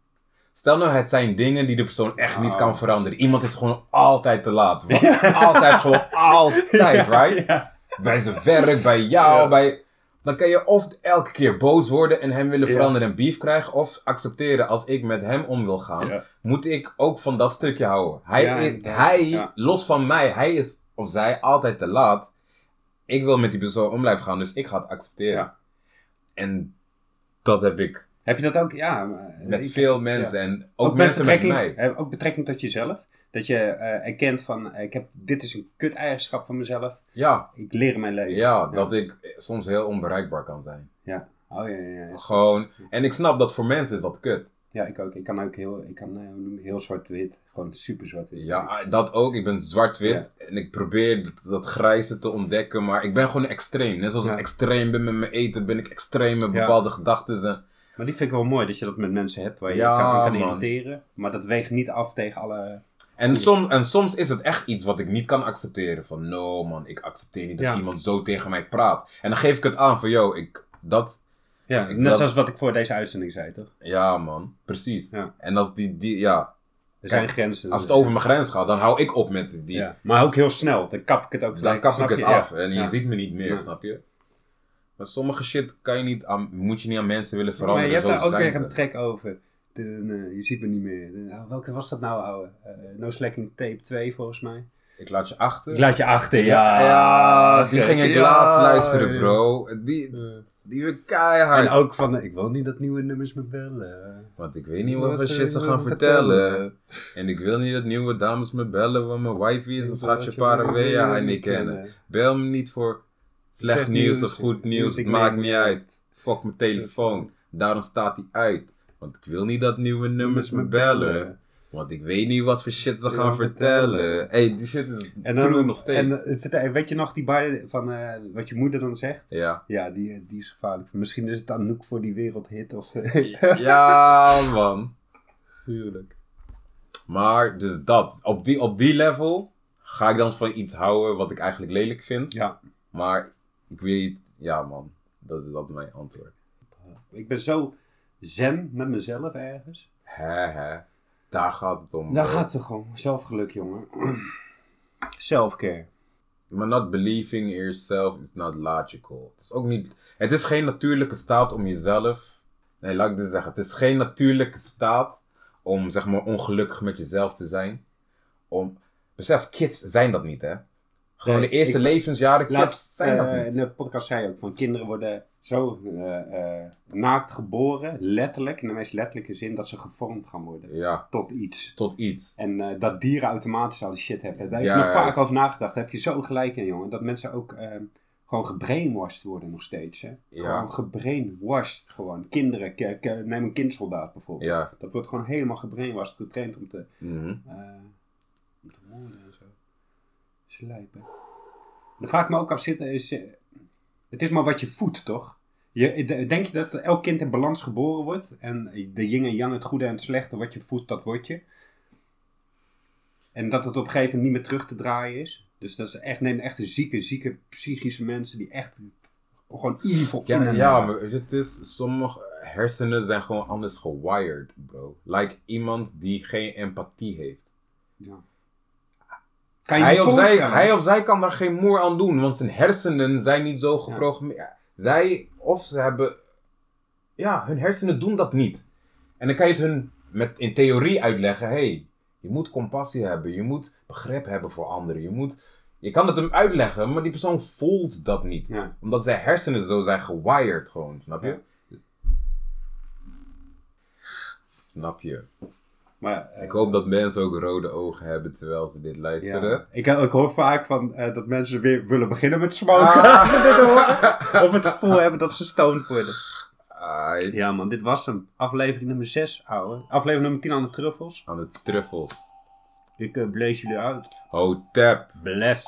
Stel 0.52 0.76
nou, 0.76 0.90
het 0.90 1.08
zijn 1.08 1.36
dingen 1.36 1.66
die 1.66 1.76
de 1.76 1.84
persoon 1.84 2.16
echt 2.16 2.38
niet 2.38 2.52
Oh. 2.52 2.56
kan 2.56 2.76
veranderen. 2.76 3.18
Iemand 3.18 3.42
is 3.42 3.54
gewoon 3.54 3.84
altijd 3.90 4.42
te 4.42 4.50
laat. 4.50 4.86
Altijd, 5.34 5.80
gewoon 5.80 6.10
altijd, 6.10 7.08
right? 7.08 7.46
Ja. 7.46 7.72
bij 8.02 8.20
zijn 8.20 8.42
werk, 8.44 8.82
bij 8.82 9.00
jou, 9.00 9.48
bij... 9.48 9.82
Dan 10.22 10.36
kan 10.36 10.48
je 10.48 10.66
of 10.66 10.88
elke 11.00 11.30
keer 11.30 11.56
boos 11.56 11.88
worden 11.88 12.20
en 12.20 12.30
hem 12.30 12.48
willen 12.48 12.68
veranderen 12.68 13.08
en 13.08 13.14
beef 13.14 13.38
krijgen, 13.38 13.72
of 13.72 14.00
accepteren 14.04 14.68
als 14.68 14.84
ik 14.84 15.02
met 15.02 15.22
hem 15.24 15.44
om 15.44 15.64
wil 15.64 15.78
gaan, 15.78 16.22
moet 16.42 16.66
ik 16.66 16.92
ook 16.96 17.18
van 17.18 17.38
dat 17.38 17.52
stukje 17.52 17.84
houden. 17.84 18.20
Hij, 18.24 18.44
is, 18.44 18.84
hij 18.84 19.50
los 19.54 19.84
van 19.84 20.06
mij, 20.06 20.28
hij 20.28 20.52
is 20.52 20.76
of 21.02 21.08
zij 21.10 21.40
altijd 21.40 21.78
te 21.78 21.86
laat. 21.86 22.32
Ik 23.04 23.24
wil 23.24 23.38
met 23.38 23.50
die 23.50 23.60
persoon 23.60 23.90
om 23.90 24.00
blijven 24.00 24.24
gaan, 24.24 24.38
dus 24.38 24.52
ik 24.52 24.66
ga 24.66 24.80
het 24.80 24.90
accepteren. 24.90 25.34
Ja. 25.42 25.56
En 26.34 26.74
dat 27.42 27.62
heb 27.62 27.78
ik 27.80 28.04
Heb 28.22 28.36
je 28.38 28.42
dat 28.50 28.62
ook? 28.62 28.72
Ja. 28.72 29.04
maar- 29.04 29.34
met 29.42 29.70
veel 29.70 30.00
mensen 30.00 30.38
ja. 30.38 30.44
en 30.44 30.68
ook, 30.76 30.94
mensen 30.94 31.24
met 31.26 31.40
betrekking, 31.40 31.76
mij. 31.76 31.88
eh, 31.88 32.00
Ook 32.00 32.10
betrekking 32.10 32.46
tot 32.46 32.60
jezelf. 32.60 32.98
Dat 33.30 33.46
je 33.46 33.56
eh, 33.58 34.06
erkent 34.06 34.42
van, 34.42 34.72
eh, 34.72 34.82
ik 34.82 34.92
heb, 34.92 35.08
dit 35.12 35.42
is 35.42 35.54
een 35.54 35.70
kut 35.76 35.94
eigenschap 35.94 36.46
van 36.46 36.56
mezelf. 36.56 37.00
Ja, 37.12 37.50
Ik 37.54 37.72
leer 37.72 37.98
mijn 37.98 38.14
leven. 38.14 38.34
ja, 38.34 38.66
dat 38.66 38.92
ik 38.92 39.14
soms 39.36 39.66
heel 39.66 39.86
onbereikbaar 39.86 40.44
kan 40.44 40.62
zijn. 40.62 40.90
Ja. 41.02 41.28
Oh 41.48 41.68
ja, 41.68 41.74
ja, 41.76 42.04
ja. 42.06 42.16
Gewoon, 42.16 42.68
en 42.90 43.04
ik 43.04 43.12
snap 43.12 43.38
dat 43.38 43.54
voor 43.54 43.66
mensen 43.66 43.96
is 43.96 44.02
dat 44.02 44.20
kut. 44.20 44.46
Ja, 44.72 44.84
ik 44.86 44.98
ook. 44.98 45.14
Ik 45.14 45.24
kan 45.24 45.42
ook 45.42 45.56
heel, 45.56 45.84
ik 45.88 45.94
kan 45.94 46.12
je, 46.12 46.62
heel 46.62 46.80
zwart-wit. 46.80 47.38
Gewoon 47.52 47.74
super 47.74 48.06
zwart-wit. 48.08 48.42
Ja, 48.42 48.84
dat 48.84 49.12
ook. 49.12 49.34
Ik 49.34 49.44
ben 49.44 49.62
zwart-wit 49.62 50.30
en 50.38 50.56
ik 50.56 50.70
probeer 50.70 51.24
dat, 51.24 51.32
dat 51.44 51.66
grijze 51.66 52.18
te 52.18 52.28
ontdekken, 52.30 52.84
maar 52.84 53.04
ik 53.04 53.14
ben 53.14 53.26
gewoon 53.28 53.46
extreem. 53.46 53.98
Net 53.98 54.10
zoals 54.10 54.26
Ja. 54.26 54.32
ik 54.32 54.38
extreem 54.38 54.90
ben 54.90 55.04
met 55.04 55.14
mijn 55.14 55.30
eten, 55.30 55.66
ben 55.66 55.78
ik 55.78 55.88
extreem 55.88 56.38
met 56.38 56.52
Ja. 56.52 56.60
bepaalde 56.60 56.90
gedachten. 56.90 57.34
En, 57.48 57.64
Maar 57.96 58.06
die 58.06 58.14
vind 58.14 58.30
ik 58.30 58.36
wel 58.36 58.44
mooi 58.44 58.66
dat 58.66 58.78
je 58.78 58.84
dat 58.84 58.96
met 58.96 59.12
mensen 59.12 59.42
hebt 59.42 59.58
waar 59.58 59.70
je 59.70 59.76
Ja, 59.76 59.96
kan, 59.96 60.06
aan 60.06 60.32
kan 60.32 60.40
irriteren. 60.40 61.02
Maar 61.14 61.32
dat 61.32 61.44
weegt 61.44 61.70
niet 61.70 61.90
af 61.90 62.14
tegen 62.14 62.40
alle. 62.40 62.80
en, 63.16 63.36
soms, 63.36 63.66
en 63.66 63.84
soms 63.84 64.14
is 64.14 64.28
het 64.28 64.40
echt 64.40 64.66
iets 64.66 64.84
wat 64.84 64.98
ik 65.00 65.08
niet 65.08 65.26
kan 65.26 65.44
accepteren. 65.44 66.04
Van, 66.04 66.28
no 66.28 66.64
man, 66.64 66.86
ik 66.86 67.00
accepteer 67.00 67.46
niet 67.46 67.58
dat 67.58 67.76
iemand 67.76 68.02
zo 68.02 68.22
tegen 68.22 68.50
mij 68.50 68.66
praat. 68.68 69.10
En 69.22 69.30
dan 69.30 69.38
geef 69.38 69.56
ik 69.56 69.62
het 69.64 69.76
aan 69.76 70.00
van, 70.00 70.10
yo, 70.10 70.34
ik, 70.34 70.64
dat, 70.80 71.22
Ja, 71.66 71.86
Ik- 71.88 71.96
net 71.96 72.04
dat- 72.04 72.16
zoals 72.16 72.34
wat 72.34 72.48
ik 72.48 72.56
voor 72.56 72.72
deze 72.72 72.92
uitzending 72.94 73.32
zei, 73.32 73.52
toch? 73.52 73.72
ja 73.78 74.18
man, 74.18 74.56
precies. 74.64 75.10
Ja. 75.10 75.34
En 75.38 75.56
als 75.56 75.74
die, 75.74 75.96
die, 75.96 76.18
ja, 76.18 76.38
Er 77.00 77.08
Kijk, 77.08 77.20
zijn 77.20 77.28
grenzen. 77.28 77.70
als 77.70 77.82
het 77.82 77.90
over 77.90 78.12
mijn 78.12 78.24
grens 78.24 78.50
gaat, 78.50 78.66
dan 78.66 78.78
hou 78.78 79.00
ik 79.02 79.16
op 79.16 79.30
met 79.30 79.50
die, 79.66 79.76
Ja. 79.76 79.96
Maar 80.02 80.22
ook 80.24 80.34
heel 80.34 80.50
snel. 80.50 80.88
Dan 80.88 81.04
kap 81.04 81.24
ik 81.24 81.32
het 81.32 81.44
ook 81.44 81.62
Dan 81.62 81.80
kap 81.80 81.98
ik 81.98 82.08
het 82.08 82.18
je? 82.18 82.24
af 82.24 82.52
en 82.52 82.72
je 82.72 82.88
ziet 82.88 83.06
me 83.06 83.14
niet 83.14 83.32
meer, 83.32 83.60
snap 83.60 83.82
je? 83.82 84.00
Maar 84.96 85.06
sommige 85.06 85.44
shit 85.44 85.76
kan 85.82 85.96
je 85.98 86.02
niet 86.04 86.24
aan, 86.24 86.48
moet 86.52 86.82
je 86.82 86.88
niet 86.88 86.98
aan 86.98 87.06
mensen 87.06 87.36
willen 87.36 87.50
Maar 87.52 87.58
veranderen. 87.60 87.90
je 87.90 87.96
hebt 87.96 88.08
daar 88.08 88.24
ook 88.24 88.36
weer 88.36 88.54
een 88.54 88.68
track 88.68 88.94
over. 88.94 89.38
De, 89.72 90.32
je 90.34 90.42
ziet 90.42 90.60
me 90.60 90.66
niet 90.66 90.82
meer. 90.82 91.12
De- 91.12 91.18
nou, 91.18 91.48
welke 91.48 91.72
was 91.72 91.88
dat 91.88 92.00
nou, 92.00 92.22
ouwe? 92.24 92.48
Eh, 92.64 92.70
no 92.98 93.10
Slacking 93.10 93.50
Tape 93.56 93.80
2 93.82 94.14
volgens 94.14 94.40
mij. 94.40 94.64
Ik 94.96 95.08
laat 95.10 95.28
je 95.28 95.38
achter. 95.38 95.72
Ik 95.72 95.78
laat 95.78 95.96
je 95.96 96.04
achter, 96.04 96.38
ja, 96.44 96.80
ja. 96.80 96.86
ja, 97.60 97.68
die 97.68 97.80
ging 97.80 98.02
ik 98.02 98.10
Ja, 98.10 98.20
laatst 98.22 98.58
luisteren, 98.60 99.18
bro. 99.18 99.68
Die, 99.84 100.10
die 100.62 100.82
weer 100.82 100.98
keihard. 100.98 101.66
En 101.66 101.72
ook 101.72 101.94
van, 101.94 102.16
eh, 102.16 102.24
ik 102.24 102.34
wil 102.34 102.50
niet 102.50 102.64
dat 102.64 102.78
nieuwe 102.78 103.02
nummers 103.02 103.34
me 103.34 103.42
bellen. 103.42 104.30
Want 104.36 104.56
ik 104.56 104.66
weet 104.66 104.84
niet 104.84 104.96
wat 104.96 105.08
voor 105.08 105.18
Wat, 105.18 105.28
shit 105.28 105.50
ze 105.50 105.58
eh, 105.58 105.64
gaan 105.64 105.82
vertellen. 105.82 106.72
En 107.14 107.28
ik 107.28 107.38
wil 107.38 107.58
niet 107.58 107.72
dat 107.72 107.84
nieuwe 107.84 108.16
dames 108.16 108.52
me 108.52 108.66
bellen, 108.66 109.06
want 109.06 109.22
mijn 109.22 109.38
wifey 109.38 109.74
is 109.74 109.88
een 109.88 109.96
schatje 109.96 110.30
niet 110.30 110.94
en 110.94 111.24
niet 111.24 111.40
kennen. 111.40 111.88
Bel 112.06 112.38
me 112.38 112.44
niet 112.44 112.70
voor 112.72 113.02
slecht 113.50 113.88
nieuws 113.88 114.22
of 114.22 114.32
goed 114.32 114.64
nieuws, 114.64 114.96
het 114.96 115.06
maakt 115.06 115.36
niet 115.36 115.52
uit. 115.52 116.00
Fuck 116.14 116.42
mijn 116.42 116.56
telefoon, 116.56 117.30
daarom 117.50 117.82
staat 117.82 118.16
die 118.16 118.28
uit. 118.32 118.72
Want 118.98 119.16
ik 119.16 119.24
wil 119.24 119.44
niet 119.44 119.60
dat 119.60 119.78
nieuwe 119.78 120.08
nummers 120.08 120.50
me 120.50 120.64
bellen. 120.64 121.38
Want 121.72 121.90
ik 121.90 122.02
weet 122.02 122.28
niet 122.28 122.42
wat 122.42 122.62
voor 122.62 122.72
shit 122.72 123.00
ze 123.00 123.10
gaan 123.10 123.24
gaan 123.24 123.36
vertellen. 123.36 123.98
vertellen. 123.98 124.28
hey, 124.30 124.56
die 124.56 124.66
shit 124.66 124.88
is 124.88 125.12
En 125.22 125.34
true 125.34 125.52
dan 125.52 125.66
nog 125.66 125.76
steeds. 125.78 125.98
En, 126.22 126.24
eh, 126.32 126.38
vertel- 126.40 126.70
weet 126.70 126.88
je 126.88 126.94
nog 126.94 127.12
die 127.12 127.24
bar 127.24 127.60
van 127.66 127.92
eh, 127.92 128.14
wat 128.32 128.48
je 128.48 128.54
moeder 128.54 128.80
dan 128.80 128.96
zegt? 128.96 129.26
ja. 129.28 129.64
Ja, 129.66 129.90
die, 129.90 130.12
eh, 130.12 130.20
die 130.28 130.38
is 130.38 130.50
gevaarlijk. 130.50 130.88
Misschien 130.92 131.28
is 131.28 131.38
het 131.40 131.50
Anouk 131.50 131.84
voor 131.84 132.00
die 132.00 132.14
wereldhit 132.14 132.74
of... 132.74 132.92
ja, 133.58 134.40
man. 134.52 134.94
Tuurlijk. 135.64 136.16
Maar, 137.06 137.58
dus 137.58 137.84
dat. 137.84 138.20
Op 138.22 138.44
die, 138.44 138.60
op 138.60 138.78
die 138.78 138.94
level 138.94 139.52
ga 139.78 140.10
ik 140.10 140.16
dan 140.16 140.32
van 140.32 140.52
iets 140.54 140.74
houden 140.74 141.16
wat 141.16 141.30
ik 141.30 141.38
eigenlijk 141.38 141.72
lelijk 141.72 142.02
vind. 142.02 142.32
Ja. 142.32 142.60
Maar 142.90 143.32
ik 143.68 143.80
weet, 143.80 144.18
ja 144.36 144.62
man, 144.62 144.92
dat 145.18 145.44
is 145.44 145.52
dat 145.52 145.68
mijn 145.68 145.92
antwoord. 145.92 146.32
Ik 147.10 147.28
ben 147.28 147.40
zo 147.40 147.74
zen 148.20 148.70
met 148.72 148.88
mezelf 148.88 149.32
ergens. 149.34 149.90
Hè, 150.02 150.46
hè. 150.46 150.78
Daar 151.32 151.52
gaat 151.52 151.80
het 151.80 151.94
om. 151.94 152.14
Daar 152.14 152.26
bro. 152.26 152.34
gaat 152.34 152.52
het 152.52 152.70
om. 152.70 152.90
Zelfgeluk, 152.94 153.50
jongen. 153.50 153.88
Selfcare. 155.16 155.86
Maar 156.46 156.66
not 156.66 156.90
believing 156.90 157.50
in 157.50 157.56
yourself 157.56 158.20
is 158.20 158.34
not 158.34 158.54
logical. 158.54 159.30
Het 159.32 159.40
is 159.40 159.52
ook 159.52 159.64
niet. 159.64 159.94
Het 160.18 160.32
is 160.32 160.44
geen 160.44 160.64
natuurlijke 160.64 161.14
staat 161.14 161.52
om 161.52 161.66
jezelf. 161.66 162.40
Nee, 162.78 162.94
laat 162.94 163.10
ik 163.10 163.16
dit 163.16 163.28
zeggen. 163.28 163.50
Het 163.50 163.58
is 163.58 163.72
geen 163.72 163.96
natuurlijke 163.96 164.58
staat 164.58 165.20
om 165.62 165.90
zeg 165.90 166.06
maar 166.06 166.24
ongelukkig 166.24 166.80
met 166.80 166.98
jezelf 166.98 167.34
te 167.34 167.46
zijn. 167.46 167.84
Om. 168.48 168.78
Besef, 169.14 169.48
kids 169.48 169.78
zijn 169.78 170.10
dat 170.10 170.24
niet, 170.24 170.42
hè? 170.42 170.54
Gewoon 171.22 171.40
de 171.40 171.48
eerste 171.48 171.76
ik- 171.76 171.82
levensjaren, 171.82 172.46
kids 172.46 172.94
zijn 172.96 173.16
dat 173.16 173.26
eh, 173.26 173.36
niet. 173.36 173.46
in 173.46 173.52
de 173.56 173.68
podcast 173.68 174.06
zei 174.06 174.22
je 174.22 174.28
ook 174.28 174.38
van 174.38 174.54
kinderen 174.54 174.86
worden 174.86 175.24
zo 175.38 175.80
eh, 175.84 176.60
eh, 176.60 176.70
naakt 176.92 177.32
geboren, 177.32 177.96
letterlijk, 178.00 178.62
in 178.62 178.68
de 178.68 178.74
meest 178.74 178.92
letterlijke 178.92 179.32
zin, 179.34 179.54
dat 179.54 179.68
ze 179.68 179.78
gevormd 179.78 180.26
gaan 180.26 180.42
worden 180.44 180.74
Ja, 180.76 181.06
tot 181.10 181.30
iets. 181.30 181.74
tot 181.74 181.92
iets. 181.98 182.34
En 182.36 182.78
dat 182.78 183.00
dieren 183.00 183.28
automatisch 183.28 183.82
al 183.82 183.90
die 183.90 184.00
shit 184.00 184.22
hebben. 184.22 184.50
Daar 184.50 184.60
heb 184.60 184.70
ik 184.70 184.76
nog 184.76 184.92
vaak 184.92 185.16
over 185.16 185.34
nagedacht. 185.34 185.74
Daar 185.74 185.84
heb 185.84 185.92
je 185.92 185.98
zo 185.98 186.22
gelijk 186.22 186.56
in, 186.56 186.64
jongen. 186.64 186.88
Dat 186.88 187.00
mensen 187.02 187.32
ook 187.32 187.54
gewoon 188.26 188.46
gebrainwashed 188.46 189.22
worden 189.22 189.50
nog 189.50 189.62
steeds. 189.62 190.00
Hè? 190.00 190.10
Ja. 190.28 190.42
Gewoon 190.56 190.72
gebrainwashed. 190.72 191.88
Gewoon. 191.88 192.28
Kinderen, 192.28 192.74
neem 193.28 193.44
een 193.44 193.52
kindsoldaat 193.52 194.12
bijvoorbeeld. 194.12 194.50
Ja. 194.50 194.72
Dat 194.78 194.92
wordt 194.92 195.08
gewoon 195.08 195.24
helemaal 195.24 195.56
gebrainwashed, 195.56 196.16
getraind 196.16 196.56
om 196.56 196.68
te, 196.68 196.84
Mhm. 196.98 197.34
om 198.62 198.70
te 198.72 198.78
en 200.62 200.68
zo. 200.68 200.74
Slijpen. 200.74 201.02
Dan 201.98 202.08
vraag 202.08 202.28
me 202.28 202.38
ook 202.38 202.50
af, 202.52 202.60
zit, 202.60 202.80
is, 202.80 203.12
eh, 203.12 203.20
het 204.08 204.22
is 204.22 204.28
maar 204.30 204.44
wat 204.44 204.60
je 204.60 204.66
voedt, 204.66 205.04
toch? 205.04 205.38
Je, 205.72 206.04
de- 206.04 206.26
denk 206.26 206.46
je 206.46 206.52
dat 206.52 206.74
elk 206.74 207.02
kind 207.02 207.20
in 207.20 207.30
balans 207.30 207.62
geboren 207.62 208.04
wordt? 208.04 208.34
En 208.38 208.70
de 208.94 209.08
yin 209.08 209.24
en 209.24 209.34
yang, 209.34 209.52
het 209.52 209.64
goede 209.64 209.84
en 209.84 209.92
het 209.92 210.02
slechte, 210.02 210.36
wat 210.36 210.52
je 210.52 210.60
voedt, 210.60 210.88
dat 210.88 211.04
word 211.04 211.26
je? 211.26 211.40
En 213.32 213.48
dat 213.48 213.64
het 213.64 213.76
op 213.76 213.84
een 213.84 213.90
gegeven 213.90 214.16
moment 214.16 214.22
niet 214.22 214.32
meer 214.32 214.48
terug 214.48 214.66
te 214.68 214.74
draaien 214.74 215.20
is? 215.20 215.46
Dus 215.58 215.76
dat 215.76 215.88
is 215.88 215.94
echt, 215.94 216.20
neem 216.20 216.38
echt 216.38 216.58
een 216.58 216.64
zieke, 216.64 217.00
zieke 217.00 217.36
psychische 217.48 218.04
mensen 218.04 218.38
die 218.38 218.50
echt 218.50 218.78
gewoon 219.50 219.78
evil 219.82 220.22
Ja, 220.26 220.50
ja, 220.50 220.80
maar 220.86 221.00
het 221.00 221.32
is, 221.32 221.76
sommige 221.76 222.20
hersenen 222.40 223.04
zijn 223.04 223.22
gewoon 223.22 223.48
anders 223.48 223.76
gewired, 223.76 224.52
bro. 224.66 224.96
Like 225.02 225.36
iemand 225.44 225.92
die 225.94 226.24
geen 226.24 226.50
empathie 226.52 227.16
heeft. 227.16 227.50
Ja. 227.96 228.22
Kan 229.62 229.78
je 229.78 229.84
Hij 229.84 229.94
je 229.94 230.06
of, 230.06 230.14
zij, 230.14 230.36
hij 230.36 230.72
of 230.72 230.82
zij 230.82 231.02
kan 231.02 231.20
daar 231.20 231.32
geen 231.32 231.54
moer 231.54 231.80
aan 231.80 231.98
doen, 231.98 232.20
want 232.20 232.36
zijn 232.36 232.50
hersenen 232.50 233.20
zijn 233.20 233.44
niet 233.44 233.60
zo 233.60 233.78
geprogrammeerd. 233.78 234.52
Zij, 234.74 235.28
of 235.36 235.62
ze 235.64 235.80
hebben, 235.80 236.16
ja, 237.14 237.44
hun 237.46 237.58
hersenen 237.58 238.00
doen 238.00 238.16
dat 238.16 238.32
niet. 238.32 238.64
En 239.16 239.26
dan 239.26 239.36
kan 239.36 239.46
je 239.46 239.52
het 239.52 239.62
hun 239.62 239.92
met, 240.10 240.38
in 240.38 240.54
theorie 240.54 241.02
uitleggen, 241.02 241.48
hey, 241.48 241.86
je 242.20 242.28
moet 242.28 242.50
compassie 242.50 243.04
hebben, 243.04 243.32
je 243.32 243.42
moet 243.42 243.76
begrip 243.86 244.24
hebben 244.24 244.50
voor 244.50 244.66
anderen, 244.66 245.02
je 245.02 245.10
moet, 245.10 245.42
je 245.78 245.90
kan 245.90 246.06
het 246.06 246.16
hem 246.16 246.32
uitleggen, 246.32 246.92
maar 246.92 247.02
die 247.02 247.10
persoon 247.10 247.42
voelt 247.42 248.04
dat 248.04 248.24
niet. 248.24 248.48
Ja. 248.48 248.76
Omdat 248.80 249.04
zijn 249.04 249.20
hersenen 249.20 249.64
zo 249.64 249.82
zijn 249.82 250.00
gewired 250.00 250.68
gewoon, 250.68 251.00
snap 251.02 251.22
je? 251.22 251.38
Snap 254.58 255.00
je? 255.00 255.24
Maar, 256.02 256.30
eh, 256.34 256.42
Ik 256.42 256.50
hoop 256.50 256.72
dat 256.72 256.86
mensen 256.86 257.22
ook 257.22 257.38
rode 257.38 257.70
ogen 257.70 258.06
hebben 258.06 258.36
terwijl 258.36 258.68
ze 258.68 258.80
dit 258.80 258.96
luisteren. 258.96 259.50
Ja. 259.50 259.66
Ik, 259.70 259.86
ik 259.86 260.10
hoor 260.10 260.32
vaak 260.32 260.66
van, 260.66 260.94
eh, 260.94 261.14
dat 261.14 261.26
mensen 261.26 261.60
weer 261.60 261.86
willen 261.86 262.08
beginnen 262.08 262.40
met 262.40 262.54
smoken. 262.54 263.02
Ah. 263.02 264.42
Of 264.44 264.52
het 264.52 264.66
gevoel 264.66 265.00
hebben 265.00 265.18
dat 265.18 265.34
ze 265.34 265.44
stoned 265.44 265.86
worden. 265.86 266.14
Ja 267.32 267.52
man, 267.52 267.68
dit 267.68 267.82
was 267.82 268.06
hem. 268.06 268.28
Aflevering 268.36 268.88
nummer 268.88 269.06
6, 269.06 269.42
ouwe. 269.46 269.82
Aflevering 269.88 270.22
nummer 270.22 270.40
10 270.40 270.52
aan 270.52 270.62
de 270.62 270.70
truffels. 270.70 271.22
aan 271.26 271.36
de 271.36 271.48
truffels. 271.64 272.30
Ik 272.96 273.16
uh, 273.16 273.30
blaze 273.30 273.62
jullie 273.62 273.78
uit. 273.78 274.08
Hotep. 274.28 275.06
Bless. 275.22 275.66